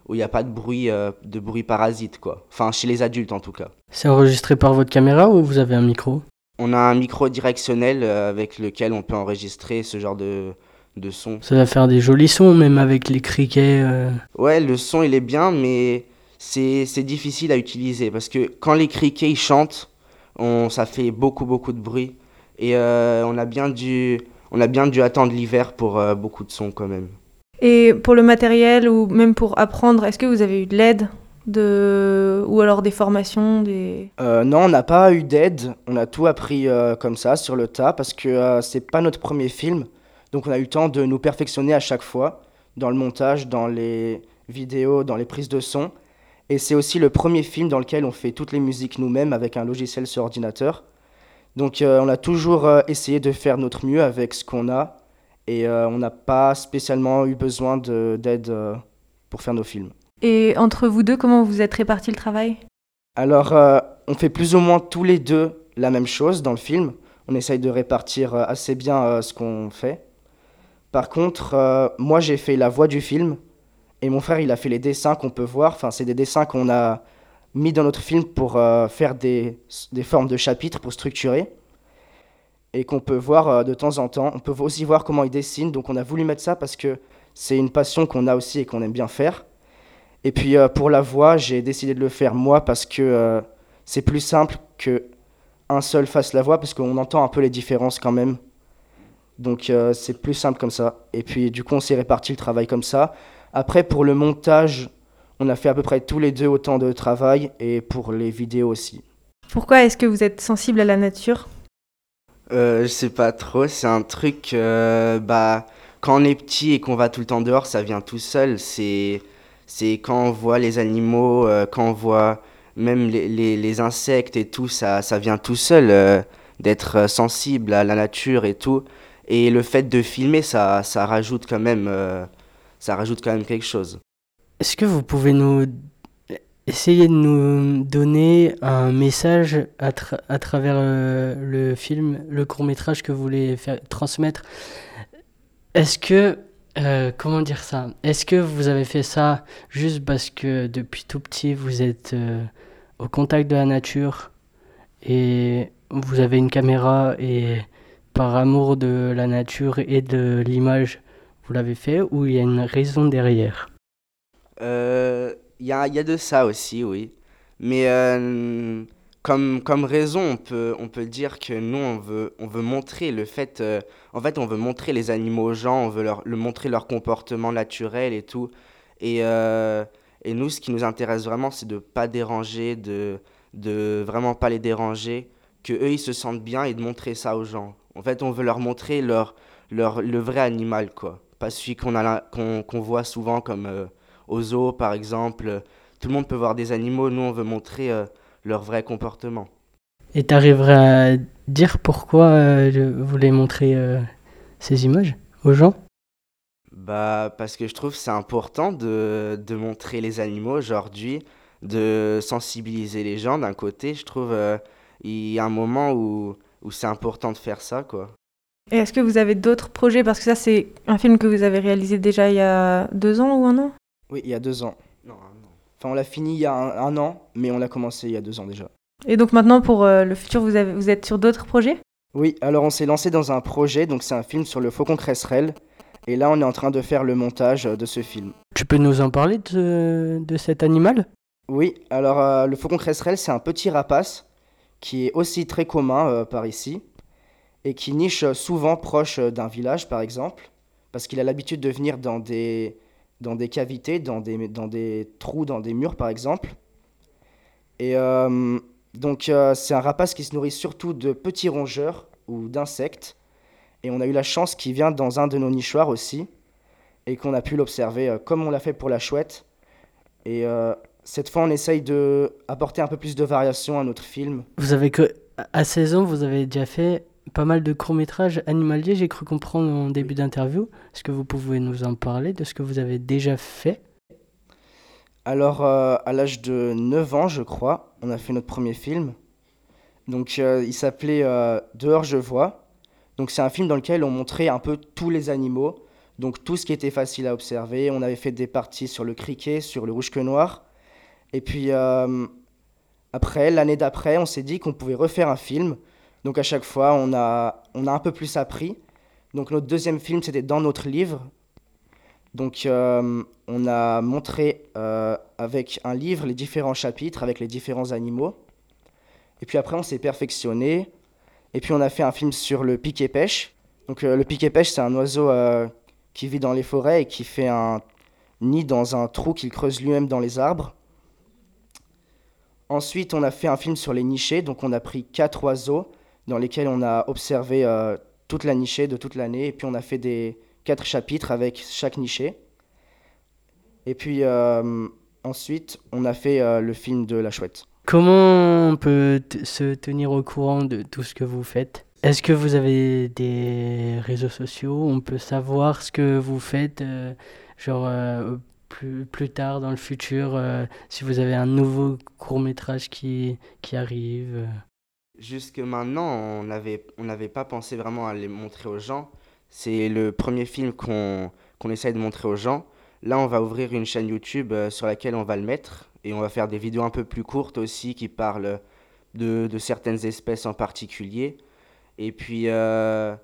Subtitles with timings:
[0.10, 2.43] où il n'y a pas de bruit, de bruit parasite quoi.
[2.51, 3.69] Enfin chez les adultes en tout cas.
[3.91, 6.22] C'est enregistré par votre caméra ou vous avez un micro?
[6.59, 10.53] On a un micro directionnel euh, avec lequel on peut enregistrer ce genre de,
[10.95, 11.39] de son.
[11.41, 13.81] Ça va faire des jolis sons, même avec les criquets.
[13.83, 14.09] euh.
[14.37, 16.05] Ouais, le son il est bien, mais
[16.39, 19.89] c'est c'est difficile à utiliser parce que quand les criquets ils chantent,
[20.39, 22.15] on, ça fait beaucoup beaucoup de bruit
[22.59, 24.19] et euh, on a bien dû
[24.51, 27.07] on a bien dû attendre l'hiver pour euh, beaucoup de sons quand même.
[27.61, 31.07] Et pour le matériel ou même pour apprendre, est-ce que vous avez eu de l'aide?
[31.55, 34.11] Ou alors des formations des...
[34.19, 35.73] Euh, non, on n'a pas eu d'aide.
[35.87, 39.01] On a tout appris euh, comme ça, sur le tas, parce que euh, c'est pas
[39.01, 39.85] notre premier film.
[40.33, 42.41] Donc on a eu le temps de nous perfectionner à chaque fois,
[42.75, 45.91] dans le montage, dans les vidéos, dans les prises de son.
[46.49, 49.55] Et c'est aussi le premier film dans lequel on fait toutes les musiques nous-mêmes avec
[49.57, 50.83] un logiciel sur ordinateur.
[51.55, 54.97] Donc euh, on a toujours essayé de faire notre mieux avec ce qu'on a.
[55.49, 58.53] Et on n'a pas spécialement eu besoin de- d'aide
[59.29, 59.91] pour faire nos films.
[60.21, 62.57] Et entre vous deux, comment vous êtes réparti le travail?
[63.15, 66.57] Alors, euh, on fait plus ou moins tous les deux la même chose dans le
[66.57, 66.93] film.
[67.27, 70.03] On essaye de répartir euh, assez bien euh, ce qu'on fait.
[70.91, 73.36] Par contre, moi j'ai fait la voix du film
[74.01, 75.74] et mon frère il a fait les dessins qu'on peut voir.
[75.74, 77.03] Enfin, c'est des dessins qu'on a
[77.53, 78.53] mis dans notre film pour
[78.89, 79.59] faire des,
[79.91, 81.51] des formes de chapitres pour structurer
[82.74, 84.31] et qu'on peut voir de temps en temps.
[84.33, 85.71] On peut aussi voir comment il dessine.
[85.71, 86.97] Donc, on a voulu mettre ça parce que
[87.33, 89.45] c'est une passion qu'on a aussi et qu'on aime bien faire.
[90.24, 93.41] Et puis euh, pour la voix, j'ai décidé de le faire moi parce que euh,
[93.86, 95.05] c'est plus simple que
[95.69, 98.38] un seul fasse la voix parce qu'on entend un peu les différences quand même.
[99.39, 101.07] Donc euh, c'est plus simple comme ça.
[101.13, 103.13] Et puis du coup, on s'est réparti le travail comme ça.
[103.53, 104.89] Après, pour le montage,
[105.39, 108.31] on a fait à peu près tous les deux autant de travail et pour les
[108.31, 109.03] vidéos aussi.
[109.50, 111.47] Pourquoi est-ce que vous êtes sensible à la nature?
[112.51, 115.65] Euh, je sais pas trop, c'est un truc, euh, bah,
[116.01, 118.57] quand on est petit et qu'on va tout le temps dehors, ça vient tout seul.
[118.59, 119.21] C'est,
[119.67, 122.41] c'est quand on voit les animaux, euh, quand on voit
[122.77, 126.21] même les, les, les insectes et tout, ça, ça vient tout seul euh,
[126.59, 128.86] d'être euh, sensible à la nature et tout.
[129.27, 131.89] Et le fait de filmer, ça, ça rajoute quand même,
[132.79, 134.00] ça rajoute quand même quelque chose.
[134.62, 135.65] Est-ce que vous pouvez nous
[136.65, 139.91] essayer de nous donner un message à,
[140.29, 144.43] à travers le film, le court métrage que vous voulez faire transmettre?
[145.74, 146.39] Est-ce que
[146.77, 147.89] euh, comment dire ça?
[148.03, 152.43] Est-ce que vous avez fait ça juste parce que depuis tout petit vous êtes euh,
[153.00, 154.31] au contact de la nature
[155.03, 157.57] et vous avez une caméra et
[158.13, 161.01] par amour de la nature et de l'image
[161.46, 163.69] vous l'avez fait ou il y a une raison derrière?
[164.62, 167.12] Euh, Il y a, y a de ça aussi, oui.
[167.60, 167.88] Mais
[169.21, 173.12] comme, comme raison, on peut, on peut dire que nous, on veut, on veut montrer
[173.12, 173.59] le fait...
[173.62, 173.81] euh,
[174.13, 176.88] en fait, on veut montrer les animaux aux gens, on veut leur, le montrer leur
[176.88, 178.50] comportement naturel et tout.
[179.00, 179.83] Et, euh,
[180.24, 183.19] et nous, ce qui nous intéresse vraiment, c'est de pas déranger, de,
[183.53, 185.29] de vraiment pas les déranger,
[185.63, 187.75] que eux ils se sentent bien et de montrer ça aux gens.
[187.95, 189.36] En fait, on veut leur montrer leur,
[189.71, 191.19] leur, le vrai animal, quoi.
[191.39, 191.93] Pas celui qu'on
[192.31, 193.65] qu'on qu'on voit souvent comme...
[193.65, 193.86] euh,
[194.27, 195.62] aux par exemple.
[196.00, 197.09] Tout le monde peut voir des animaux.
[197.09, 198.05] Nous, on veut montrer euh,
[198.47, 199.47] leur vrai comportement.
[200.15, 203.99] Et t'arriverais à dire pourquoi euh, je voulais montrer euh,
[204.59, 205.75] ces images aux gens?
[206.71, 211.23] Bah, parce que je trouve que c'est important de, de montrer les animaux aujourd'hui,
[211.61, 213.93] de sensibiliser les gens d'un côté.
[213.93, 214.57] Je trouve euh,
[215.03, 218.11] il y a un moment où, où c'est important de faire ça, quoi.
[218.71, 220.03] Et est-ce que vous avez d'autres projets?
[220.03, 223.21] Parce que ça, c'est un film que vous avez réalisé déjà il y a deux
[223.21, 223.71] ans ou un an?
[224.09, 224.75] Oui, il y a deux ans.
[225.05, 225.15] Non.
[225.77, 228.13] Enfin, on l'a fini il y a un, un an, mais on l'a commencé il
[228.13, 228.69] y a deux ans déjà.
[229.07, 231.77] Et donc maintenant, pour euh, le futur, vous, avez, vous êtes sur d'autres projets?
[232.15, 234.96] Oui, alors on s'est lancé dans un projet, donc c'est un film sur le faucon
[234.96, 235.53] cresserelle.
[236.07, 238.31] Et là, on est en train de faire le montage de ce film.
[238.55, 241.05] Tu peux nous en parler de, de cet animal?
[241.50, 244.25] Oui, alors euh, le faucon cresserelle, c'est un petit rapace
[244.79, 246.81] qui est aussi très commun euh, par ici
[247.65, 250.50] et qui niche souvent proche d'un village, par exemple,
[250.91, 252.77] parce qu'il a l'habitude de venir dans des,
[253.21, 256.55] dans des cavités, dans des, dans des trous, dans des murs, par exemple.
[257.79, 258.59] Et euh,
[258.93, 263.15] donc, euh, c'est un rapace qui se nourrit surtout de petits rongeurs ou d'insectes.
[263.83, 266.27] Et on a eu la chance qu'il vienne dans un de nos nichoirs aussi,
[267.05, 269.45] et qu'on a pu l'observer euh, comme on l'a fait pour la chouette.
[270.25, 270.43] Et
[271.05, 274.43] cette fois, on essaye de apporter un peu plus de variation à notre film.
[274.57, 275.13] Vous avez que
[275.53, 279.69] à 16 ans, vous avez déjà fait pas mal de courts-métrages animaliers, j'ai cru comprendre
[279.72, 280.69] en début d'interview.
[280.93, 283.81] Est-ce que vous pouvez nous en parler de ce que vous avez déjà fait?
[285.25, 289.13] Alors, euh, à l'âge de 9 ans, je crois, on a fait notre premier film.
[290.07, 292.69] Donc, euh, il s'appelait euh, Dehors, je vois.
[293.17, 295.84] Donc, c'est un film dans lequel on montrait un peu tous les animaux,
[296.17, 297.91] donc tout ce qui était facile à observer.
[297.91, 300.63] On avait fait des parties sur le criquet, sur le rouge que noir.
[301.34, 301.72] Et puis,
[303.12, 305.75] après, l'année d'après, on s'est dit qu'on pouvait refaire un film
[306.24, 308.75] donc à chaque fois, on a, on a un peu plus appris.
[309.33, 311.21] Donc notre deuxième film, c'était dans notre livre.
[312.33, 317.91] Donc euh, on a montré euh, avec un livre les différents chapitres, avec les différents
[317.91, 318.36] animaux.
[319.41, 320.91] Et puis après, on s'est perfectionné.
[321.53, 323.55] Et puis on a fait un film sur le piquet-pêche.
[323.88, 325.31] Donc euh, le piquet-pêche, c'est un oiseau
[326.13, 327.81] qui vit dans les forêts et qui fait un
[328.41, 330.75] nid dans un trou qu'il creuse lui-même dans les arbres.
[332.69, 334.41] Ensuite, on a fait un film sur les nichés.
[334.41, 335.89] Donc on a pris quatre oiseaux
[336.27, 339.74] dans lesquels on a observé euh, toute la nichée de toute l'année, et puis on
[339.74, 342.38] a fait des quatre chapitres avec chaque nichée.
[343.86, 344.88] Et puis euh,
[345.24, 347.65] ensuite, on a fait euh, le film de la chouette.
[347.86, 351.86] Comment on peut se tenir au courant de tout ce que vous faites?
[352.03, 354.88] Est-ce que vous avez des réseaux sociaux?
[354.88, 356.84] On peut savoir ce que vous faites,
[357.57, 357.89] genre
[358.67, 360.39] plus, plus tard dans le futur,
[360.89, 364.48] si vous avez un nouveau court métrage qui, qui arrive
[365.19, 369.09] Jusque maintenant, on n'avait on n'avait pas pensé vraiment à les montrer aux gens.
[369.50, 372.67] C'est le premier film qu'on qu'on essaye de montrer aux gens.
[373.03, 375.89] Là, on va ouvrir une chaîne YouTube euh, sur laquelle on va le mettre.
[376.03, 378.59] Et on va faire des vidéos un peu plus courtes aussi qui parlent
[379.15, 381.38] de, de certaines espèces en particulier.
[381.97, 383.15] Et puis, euh,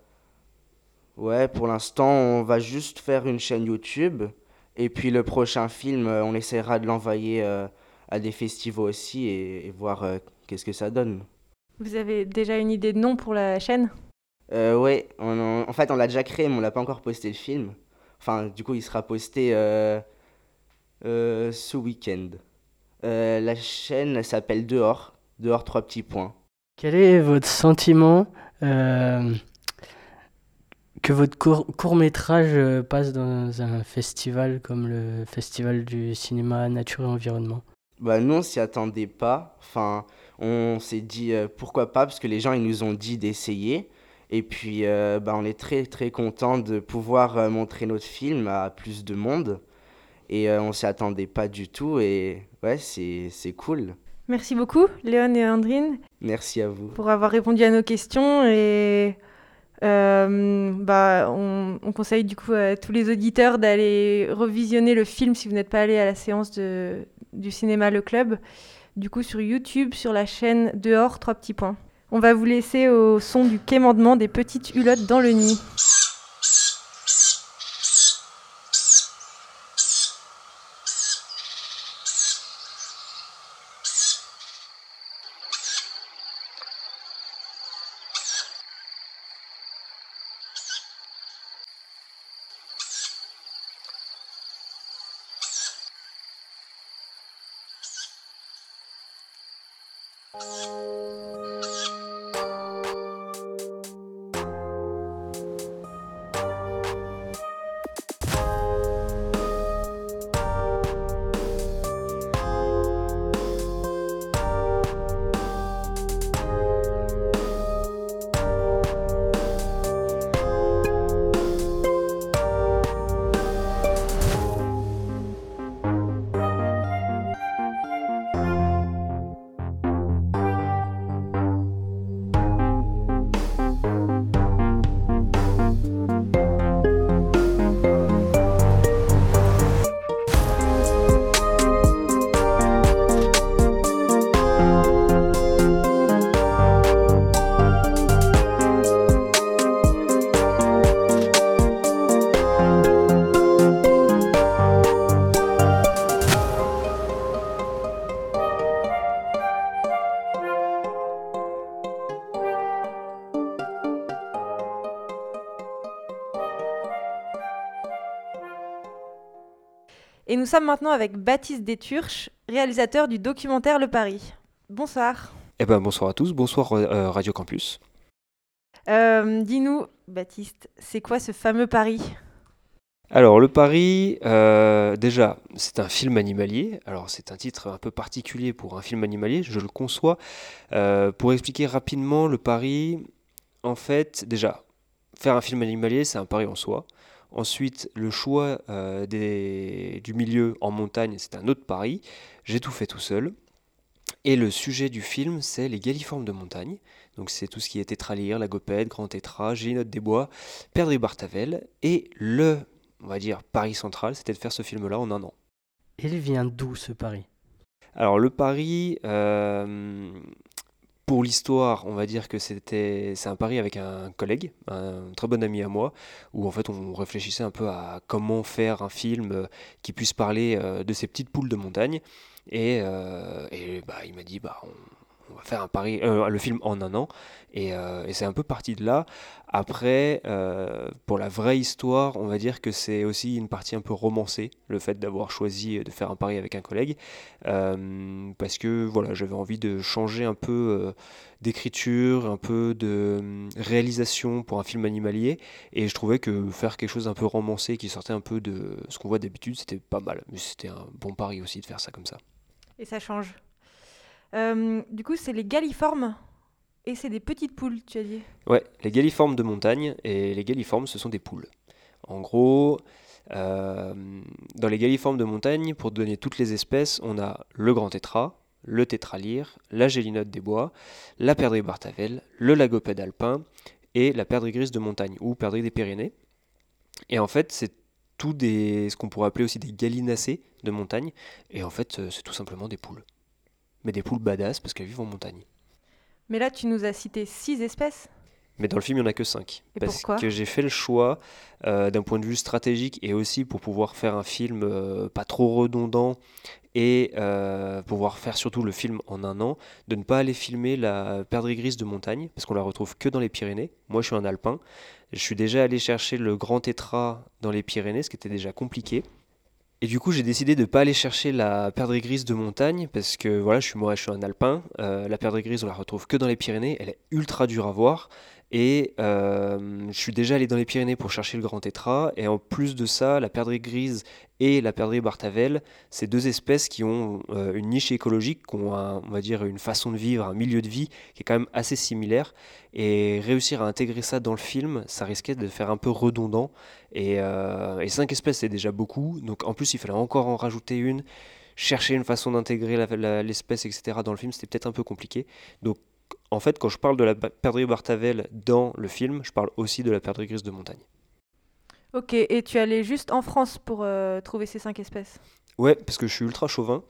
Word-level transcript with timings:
ouais, 1.17 1.47
pour 1.47 1.67
l'instant, 1.67 2.09
on 2.09 2.43
va 2.43 2.59
juste 2.59 2.99
faire 2.99 3.27
une 3.27 3.39
chaîne 3.39 3.65
YouTube. 3.65 4.23
Et 4.77 4.89
puis 4.89 5.11
le 5.11 5.23
prochain 5.23 5.69
film, 5.69 6.07
euh, 6.07 6.23
on 6.23 6.33
essaiera 6.33 6.79
de 6.79 6.87
l'envoyer 6.87 7.43
à 8.09 8.19
des 8.19 8.31
festivals 8.31 8.85
aussi 8.85 9.27
et 9.27 9.73
voir 9.77 10.05
qu'est-ce 10.47 10.65
que 10.65 10.73
ça 10.73 10.89
donne. 10.89 11.23
Vous 11.79 11.95
avez 11.95 12.25
déjà 12.25 12.57
une 12.57 12.71
idée 12.71 12.93
de 12.93 12.99
nom 12.99 13.15
pour 13.15 13.33
la 13.33 13.59
chaîne? 13.59 13.89
Euh, 14.51 14.77
Ouais, 14.77 15.09
en 15.19 15.73
fait 15.73 15.89
on 15.91 15.95
l'a 15.95 16.07
déjà 16.07 16.23
créé 16.23 16.47
mais 16.47 16.55
on 16.55 16.61
l'a 16.61 16.71
pas 16.71 16.81
encore 16.81 17.01
posté 17.01 17.29
le 17.29 17.33
film. 17.33 17.73
Enfin 18.19 18.47
du 18.47 18.63
coup 18.63 18.73
il 18.75 18.81
sera 18.81 19.01
posté 19.01 19.53
euh, 19.53 19.99
euh, 21.05 21.51
ce 21.51 21.77
week-end. 21.77 22.29
Euh, 23.03 23.39
la 23.39 23.55
chaîne 23.55 24.21
s'appelle 24.23 24.65
Dehors, 24.65 25.13
Dehors 25.39 25.63
trois 25.63 25.81
petits 25.81 26.03
points. 26.03 26.33
Quel 26.77 26.95
est 26.95 27.19
votre 27.19 27.47
sentiment 27.47 28.27
que 31.01 31.11
votre 31.11 31.37
court, 31.37 31.67
court 31.75 31.97
métrage 31.97 32.81
passe 32.83 33.11
dans 33.11 33.61
un 33.61 33.83
festival 33.83 34.61
comme 34.61 34.87
le 34.87 35.25
Festival 35.25 35.83
du 35.83 36.15
cinéma 36.15 36.69
nature 36.69 37.03
et 37.03 37.07
environnement? 37.07 37.61
Bah 37.99 38.19
nous 38.19 38.35
on 38.35 38.41
s'y 38.41 38.59
attendait 38.61 39.07
pas. 39.07 39.57
Enfin 39.59 40.05
on 40.43 40.79
s'est 40.79 41.01
dit 41.01 41.33
euh, 41.33 41.47
pourquoi 41.47 41.91
pas, 41.91 42.05
parce 42.05 42.19
que 42.19 42.27
les 42.27 42.39
gens 42.41 42.53
ils 42.53 42.63
nous 42.63 42.83
ont 42.83 42.93
dit 42.93 43.17
d'essayer. 43.17 43.89
Et 44.29 44.43
puis 44.43 44.85
euh, 44.85 45.19
bah, 45.19 45.33
on 45.35 45.45
est 45.45 45.57
très 45.57 45.85
très 45.85 46.11
content 46.11 46.57
de 46.57 46.79
pouvoir 46.79 47.37
euh, 47.37 47.49
montrer 47.49 47.85
notre 47.85 48.03
film 48.03 48.47
à 48.47 48.69
plus 48.69 49.05
de 49.05 49.15
monde. 49.15 49.61
Et 50.29 50.49
on 50.49 50.71
s'y 50.71 50.87
attendait 50.87 51.27
pas 51.27 51.47
du 51.47 51.67
tout. 51.67 51.99
Et 51.99 52.47
ouais, 52.63 52.77
c'est 52.77 53.53
cool. 53.55 53.95
Merci 54.27 54.55
beaucoup, 54.55 54.87
Léon 55.03 55.35
et 55.35 55.47
Andrine. 55.47 55.99
Merci 56.21 56.61
à 56.61 56.69
vous. 56.69 56.87
Pour 56.87 57.09
avoir 57.09 57.29
répondu 57.29 57.63
à 57.63 57.69
nos 57.69 57.83
questions. 57.83 58.43
Et 58.47 59.15
bah, 59.83 61.29
on, 61.29 61.79
on, 61.83 61.91
conseille 61.91 62.23
du 62.23 62.35
coup 62.35 62.53
à 62.53 62.75
tous 62.77 62.91
les 62.91 63.09
auditeurs 63.09 63.59
d'aller 63.59 64.29
revisionner 64.31 64.95
le 64.95 65.03
film 65.03 65.35
si 65.35 65.47
vous 65.47 65.53
n'êtes 65.53 65.69
pas 65.69 65.81
allé 65.81 65.97
à 65.97 66.05
la 66.05 66.15
séance 66.15 66.51
de, 66.51 67.05
du 67.33 67.51
cinéma 67.51 67.89
Le 67.89 68.01
Club 68.01 68.37
du 68.95 69.09
coup 69.09 69.23
sur 69.23 69.41
YouTube, 69.41 69.93
sur 69.93 70.13
la 70.13 70.25
chaîne 70.25 70.71
Dehors, 70.75 71.19
trois 71.19 71.35
petits 71.35 71.53
points. 71.53 71.75
On 72.11 72.19
va 72.19 72.33
vous 72.33 72.45
laisser 72.45 72.87
au 72.87 73.19
son 73.19 73.45
du 73.45 73.59
quémandement 73.59 74.15
des 74.15 74.27
petites 74.27 74.75
hulottes 74.75 75.07
dans 75.07 75.19
le 75.19 75.31
nid. 75.31 75.59
Nous 170.43 170.47
sommes 170.47 170.65
maintenant 170.65 170.91
avec 170.91 171.15
Baptiste 171.15 171.63
Déturche, 171.63 172.29
réalisateur 172.49 173.07
du 173.07 173.17
documentaire 173.17 173.79
Le 173.79 173.87
Paris. 173.87 174.33
Bonsoir. 174.69 175.31
Eh 175.57 175.65
ben, 175.65 175.79
bonsoir 175.79 176.09
à 176.09 176.13
tous, 176.13 176.33
bonsoir 176.33 176.73
euh, 176.73 177.09
Radio 177.09 177.31
Campus. 177.31 177.79
Euh, 178.89 179.41
dis-nous, 179.43 179.85
Baptiste, 180.09 180.69
c'est 180.77 180.99
quoi 180.99 181.21
ce 181.21 181.31
fameux 181.31 181.65
Paris? 181.65 182.01
Alors, 183.09 183.39
Le 183.39 183.47
Paris, 183.47 184.19
euh, 184.25 184.97
déjà, 184.97 185.37
c'est 185.55 185.79
un 185.79 185.87
film 185.87 186.17
animalier. 186.17 186.81
Alors, 186.85 187.09
c'est 187.09 187.31
un 187.31 187.37
titre 187.37 187.69
un 187.69 187.77
peu 187.77 187.89
particulier 187.89 188.51
pour 188.51 188.77
un 188.77 188.81
film 188.81 189.05
animalier, 189.05 189.43
je 189.43 189.61
le 189.61 189.69
conçois. 189.69 190.17
Euh, 190.73 191.13
pour 191.13 191.31
expliquer 191.31 191.67
rapidement, 191.67 192.27
Le 192.27 192.37
Paris, 192.37 193.01
en 193.63 193.75
fait, 193.75 194.25
déjà, 194.27 194.65
faire 195.17 195.37
un 195.37 195.41
film 195.41 195.61
animalier, 195.61 196.03
c'est 196.03 196.17
un 196.17 196.25
pari 196.25 196.45
en 196.45 196.55
soi. 196.55 196.85
Ensuite, 197.33 197.89
le 197.95 198.11
choix 198.11 198.61
euh, 198.69 199.05
des, 199.05 200.01
du 200.03 200.13
milieu 200.13 200.55
en 200.61 200.71
montagne, 200.71 201.15
c'est 201.17 201.35
un 201.35 201.47
autre 201.47 201.65
pari. 201.65 202.01
J'ai 202.43 202.59
tout 202.59 202.71
fait 202.71 202.87
tout 202.87 202.99
seul. 202.99 203.33
Et 204.23 204.35
le 204.35 204.51
sujet 204.51 204.89
du 204.89 205.01
film, 205.01 205.41
c'est 205.41 205.67
les 205.67 205.79
galiformes 205.79 206.23
de 206.23 206.31
montagne. 206.31 206.77
Donc 207.17 207.29
c'est 207.29 207.47
tout 207.47 207.59
ce 207.59 207.69
qui 207.69 207.79
est 207.79 207.85
tétralire, 207.85 208.39
la 208.39 208.47
gopède, 208.47 208.87
grand 208.87 209.07
tétra, 209.07 209.53
gélinote 209.53 209.89
des 209.89 209.99
bois, 209.99 210.29
perdrix 210.73 210.97
bartavel. 210.97 211.67
Et 211.81 212.09
le 212.15 212.59
on 213.03 213.07
va 213.07 213.19
dire, 213.19 213.43
Paris 213.43 213.73
central, 213.73 214.15
c'était 214.15 214.33
de 214.33 214.37
faire 214.37 214.51
ce 214.51 214.63
film-là 214.63 214.97
en 214.97 215.11
un 215.11 215.21
an. 215.23 215.33
Il 215.99 216.17
vient 216.17 216.45
d'où 216.45 216.75
ce 216.75 216.91
Paris 216.93 217.27
Alors 217.93 218.17
le 218.17 218.29
Paris, 218.29 218.97
euh, 219.05 220.11
pour 221.13 221.23
l'histoire, 221.23 221.85
on 221.85 221.93
va 221.93 222.07
dire 222.07 222.27
que 222.27 222.39
c'était 222.39 223.13
c'est 223.15 223.29
un 223.29 223.35
pari 223.35 223.59
avec 223.59 223.77
un 223.77 224.11
collègue, 224.17 224.51
un 224.67 225.13
très 225.15 225.27
bon 225.27 225.43
ami 225.43 225.61
à 225.61 225.67
moi, 225.67 225.93
où 226.33 226.47
en 226.47 226.49
fait 226.49 226.69
on 226.69 226.91
réfléchissait 226.95 227.43
un 227.43 227.51
peu 227.51 227.69
à 227.69 228.01
comment 228.07 228.41
faire 228.41 228.81
un 228.81 228.89
film 228.89 229.31
euh, 229.31 229.45
qui 229.83 229.93
puisse 229.93 230.11
parler 230.11 230.57
euh, 230.59 230.83
de 230.83 230.91
ces 230.91 231.05
petites 231.05 231.29
poules 231.29 231.49
de 231.49 231.55
montagne. 231.55 232.01
Et, 232.49 232.77
et 233.51 233.81
bah, 233.87 233.97
il 234.05 234.15
m'a 234.15 234.23
dit 234.23 234.39
bah, 234.39 234.59
on, 235.31 235.35
va 235.35 235.41
faire 235.43 235.61
un 235.61 235.67
pari, 235.67 235.99
euh, 236.01 236.27
le 236.27 236.39
film 236.39 236.59
en 236.61 236.81
un 236.81 236.93
an. 236.93 237.07
Euh, 237.55 238.05
et, 238.05 238.13
c'est 238.13 238.25
un 238.25 238.33
peu 238.33 238.43
parti 238.43 238.75
de 238.75 238.83
là. 238.83 239.05
Après, 239.47 240.21
euh, 240.25 240.89
pour 241.05 241.19
la 241.19 241.29
vraie 241.29 241.59
histoire, 241.59 242.17
on 242.17 242.25
va 242.25 242.39
dire 242.39 242.61
que 242.61 242.71
c'est 242.71 243.03
aussi 243.03 243.35
une 243.35 243.47
partie 243.47 243.75
un 243.75 243.81
peu 243.81 243.93
romancée, 243.93 244.49
le 244.67 244.79
fait 244.79 244.97
d'avoir 244.99 245.29
choisi 245.29 245.79
de 245.79 245.91
faire 245.91 246.09
un 246.09 246.15
pari 246.15 246.37
avec 246.37 246.55
un 246.55 246.61
collègue. 246.61 246.97
parce 247.43 248.57
que 248.57 248.85
voilà, 248.85 249.13
j'avais 249.13 249.35
envie 249.35 249.59
de 249.59 249.79
changer 249.79 250.25
un 250.25 250.33
peu 250.33 250.93
d'écriture, 251.41 252.25
un 252.25 252.37
peu 252.37 252.73
de 252.73 253.47
réalisation 253.57 254.41
pour 254.41 254.59
un 254.59 254.63
film 254.63 254.85
animalier. 254.85 255.39
Et 255.73 255.87
je 255.87 255.93
trouvais 255.93 256.17
que 256.17 256.49
faire 256.49 256.77
quelque 256.77 256.89
chose 256.89 257.07
un 257.07 257.13
peu 257.13 257.25
romancé 257.25 257.77
qui 257.77 257.89
sortait 257.89 258.13
un 258.13 258.21
peu 258.21 258.41
de 258.41 258.77
ce 258.89 258.97
qu'on 258.97 259.09
voit 259.09 259.19
d'habitude, 259.19 259.55
c'était 259.59 259.79
pas 259.79 259.99
mal. 259.99 260.23
Mais 260.31 260.39
c'était 260.39 260.69
un 260.69 260.87
bon 260.93 261.13
pari 261.13 261.41
aussi 261.41 261.61
de 261.61 261.65
faire 261.65 261.79
ça 261.79 261.91
comme 261.91 262.07
ça. 262.07 262.17
Et 262.79 262.85
ça 262.85 262.99
change 262.99 263.35
euh, 264.33 264.81
du 264.91 265.03
coup, 265.03 265.15
c'est 265.15 265.33
les 265.33 265.45
galiformes. 265.45 266.15
Et 266.85 266.95
c'est 266.95 267.09
des 267.09 267.21
petites 267.21 267.55
poules, 267.55 267.79
tu 267.85 267.97
as 267.97 268.03
dit 268.03 268.21
Ouais, 268.45 268.63
les 268.83 268.91
galiformes 268.91 269.35
de 269.35 269.43
montagne. 269.43 269.95
Et 270.03 270.33
les 270.33 270.43
galiformes, 270.43 270.87
ce 270.87 270.99
sont 270.99 271.09
des 271.09 271.19
poules. 271.19 271.47
En 272.07 272.19
gros, 272.19 272.79
euh, 273.31 273.93
dans 274.55 274.67
les 274.67 274.77
galiformes 274.77 275.17
de 275.17 275.23
montagne, 275.23 275.73
pour 275.73 275.91
donner 275.91 276.17
toutes 276.17 276.37
les 276.37 276.51
espèces, 276.53 276.99
on 277.03 277.17
a 277.17 277.45
le 277.53 277.73
grand 277.73 277.89
tétra, 277.89 278.39
le 278.63 278.85
tétralyre, 278.85 279.57
la 279.71 279.87
gélinote 279.87 280.29
des 280.29 280.41
bois, 280.41 280.73
la 281.19 281.35
perdrix 281.35 281.61
bartavel, 281.61 282.21
le 282.37 282.53
lagopède 282.53 282.99
alpin 282.99 283.43
et 283.95 284.11
la 284.11 284.25
perdrix 284.25 284.51
grise 284.51 284.71
de 284.71 284.79
montagne 284.79 285.15
ou 285.21 285.35
perdrix 285.35 285.61
des 285.61 285.71
Pyrénées. 285.71 286.13
Et 287.09 287.19
en 287.19 287.27
fait, 287.27 287.51
c'est 287.51 287.73
tout 288.17 288.35
ce 288.39 288.95
qu'on 288.95 289.09
pourrait 289.09 289.27
appeler 289.27 289.45
aussi 289.45 289.59
des 289.59 289.73
gallinacées 289.73 290.41
de 290.63 290.71
montagne. 290.71 291.11
Et 291.49 291.63
en 291.63 291.69
fait, 291.69 291.99
euh, 291.99 292.09
c'est 292.09 292.23
tout 292.23 292.33
simplement 292.33 292.67
des 292.67 292.77
poules 292.77 293.03
mais 293.83 293.91
des 293.91 294.03
poules 294.03 294.19
badass 294.19 294.59
parce 294.59 294.73
qu'elles 294.73 294.87
vivent 294.87 295.01
en 295.01 295.05
montagne. 295.05 295.43
Mais 296.29 296.39
là, 296.39 296.49
tu 296.49 296.67
nous 296.67 296.85
as 296.85 296.93
cité 296.93 297.25
six 297.25 297.61
espèces 297.61 298.09
mais 298.59 298.67
dans 298.67 298.77
le 298.77 298.81
film, 298.81 298.97
il 298.97 299.01
n'y 299.01 299.07
en 299.07 299.09
a 299.09 299.13
que 299.13 299.23
5. 299.23 299.63
Et 299.75 299.79
parce 299.79 300.03
que 300.03 300.29
j'ai 300.29 300.45
fait 300.45 300.61
le 300.61 300.69
choix, 300.69 301.19
euh, 301.65 301.89
d'un 301.89 302.03
point 302.03 302.19
de 302.19 302.25
vue 302.25 302.35
stratégique 302.35 302.99
et 303.01 303.13
aussi 303.13 303.45
pour 303.45 303.59
pouvoir 303.59 303.95
faire 303.95 304.15
un 304.15 304.23
film 304.23 304.61
euh, 304.63 305.09
pas 305.09 305.25
trop 305.25 305.55
redondant 305.55 306.17
et 306.75 307.11
euh, 307.17 307.81
pouvoir 307.81 308.17
faire 308.17 308.37
surtout 308.37 308.63
le 308.63 308.71
film 308.71 308.99
en 309.07 309.23
un 309.23 309.39
an, 309.41 309.57
de 309.87 309.95
ne 309.95 310.03
pas 310.03 310.19
aller 310.19 310.33
filmer 310.33 310.75
la 310.75 311.23
perdrix 311.23 311.55
grise 311.55 311.77
de 311.77 311.85
montagne, 311.85 312.29
parce 312.33 312.45
qu'on 312.45 312.53
la 312.53 312.61
retrouve 312.61 312.97
que 312.97 313.09
dans 313.09 313.19
les 313.19 313.29
Pyrénées. 313.29 313.71
Moi, 313.89 314.01
je 314.01 314.07
suis 314.07 314.15
un 314.15 314.25
alpin. 314.25 314.59
Je 315.11 315.19
suis 315.19 315.35
déjà 315.35 315.63
allé 315.63 315.77
chercher 315.77 316.17
le 316.17 316.35
grand 316.35 316.59
tétra 316.59 317.25
dans 317.41 317.51
les 317.51 317.61
Pyrénées, 317.61 318.01
ce 318.01 318.09
qui 318.09 318.15
était 318.15 318.29
déjà 318.29 318.53
compliqué. 318.53 319.03
Et 319.83 319.87
du 319.87 319.99
coup, 319.99 320.13
j'ai 320.13 320.23
décidé 320.23 320.55
de 320.55 320.61
ne 320.61 320.65
pas 320.65 320.79
aller 320.79 320.93
chercher 320.93 321.33
la 321.33 321.69
perdrix 321.69 321.99
grise 321.99 322.23
de 322.23 322.33
montagne 322.33 322.87
parce 322.87 323.17
que 323.17 323.41
voilà, 323.41 323.59
je 323.59 323.67
suis 323.67 323.77
moi, 323.77 323.95
je 323.95 324.03
suis 324.03 324.11
un 324.11 324.21
alpin. 324.21 324.63
Euh, 324.79 325.09
la 325.09 325.17
perdrix 325.17 325.43
grise, 325.43 325.65
on 325.65 325.67
la 325.67 325.73
retrouve 325.73 326.07
que 326.07 326.15
dans 326.15 326.25
les 326.25 326.37
Pyrénées. 326.37 326.77
Elle 326.79 326.87
est 326.87 326.99
ultra 327.11 327.47
dure 327.47 327.67
à 327.67 327.73
voir. 327.73 328.07
Et 328.55 328.93
euh, 328.99 329.87
je 329.89 329.97
suis 329.97 330.13
déjà 330.13 330.35
allé 330.35 330.45
dans 330.45 330.55
les 330.55 330.65
Pyrénées 330.65 330.95
pour 330.95 331.11
chercher 331.11 331.37
le 331.37 331.43
grand 331.43 331.59
tétra. 331.59 332.13
Et 332.17 332.27
en 332.27 332.37
plus 332.37 332.75
de 332.75 332.85
ça, 332.85 333.19
la 333.19 333.27
perdrix 333.27 333.59
grise 333.59 334.03
et 334.39 334.61
la 334.61 334.71
perdrix 334.71 335.01
bartavel, 335.01 335.63
c'est 335.89 336.05
deux 336.05 336.27
espèces 336.27 336.69
qui 336.69 336.83
ont 336.83 337.23
euh, 337.29 337.55
une 337.55 337.69
niche 337.69 337.91
écologique, 337.91 338.45
qui 338.45 338.55
ont, 338.55 338.73
on 338.73 339.09
va 339.09 339.21
dire, 339.21 339.43
une 339.43 339.57
façon 339.57 339.91
de 339.91 339.97
vivre, 339.97 340.27
un 340.27 340.35
milieu 340.35 340.61
de 340.61 340.69
vie 340.69 340.89
qui 341.15 341.21
est 341.21 341.23
quand 341.23 341.39
même 341.39 341.47
assez 341.51 341.75
similaire. 341.75 342.35
Et 342.75 343.21
réussir 343.23 343.63
à 343.63 343.65
intégrer 343.65 344.03
ça 344.03 344.19
dans 344.19 344.31
le 344.33 344.37
film, 344.37 344.83
ça 344.85 345.05
risquait 345.05 345.35
de 345.35 345.47
faire 345.47 345.71
un 345.71 345.77
peu 345.77 345.89
redondant. 345.89 346.51
Et, 346.91 347.15
euh, 347.17 347.79
et 347.79 347.89
cinq 347.89 348.11
espèces, 348.11 348.37
c'est 348.37 348.49
déjà 348.49 348.71
beaucoup. 348.71 349.19
Donc 349.21 349.47
en 349.47 349.55
plus, 349.55 349.73
il 349.73 349.79
fallait 349.79 349.95
encore 349.95 350.27
en 350.27 350.35
rajouter 350.35 350.77
une 350.77 351.03
chercher 351.55 351.93
une 351.93 352.03
façon 352.03 352.31
d'intégrer 352.31 352.77
l'espèce, 353.23 353.65
etc. 353.65 353.99
dans 354.03 354.11
le 354.11 354.17
film, 354.17 354.31
c'était 354.31 354.47
peut-être 354.47 354.67
un 354.67 354.71
peu 354.71 354.83
compliqué. 354.83 355.25
Donc 355.61 355.77
en 356.31 356.39
fait, 356.39 356.59
quand 356.59 356.69
je 356.69 356.77
parle 356.77 356.97
de 356.97 357.03
la 357.03 357.15
perdrix 357.15 357.65
bartavel 357.65 358.27
dans 358.31 358.73
le 358.77 358.87
film, 358.87 359.21
je 359.23 359.31
parle 359.31 359.49
aussi 359.57 359.83
de 359.83 359.91
la 359.91 359.99
perdrix 359.99 360.27
grise 360.27 360.43
de 360.43 360.51
montagne. 360.51 360.83
Ok, 361.93 362.13
et 362.13 362.41
tu 362.41 362.57
allais 362.57 362.83
juste 362.83 363.11
en 363.11 363.21
France 363.21 363.59
pour 363.59 363.81
euh, 363.83 364.19
trouver 364.19 364.47
ces 364.47 364.57
cinq 364.57 364.79
espèces? 364.79 365.19
Ouais, 365.59 365.75
parce 365.75 365.99
que 365.99 366.07
je 366.07 366.13
suis 366.13 366.25
ultra 366.25 366.47
chauvin 366.47 366.83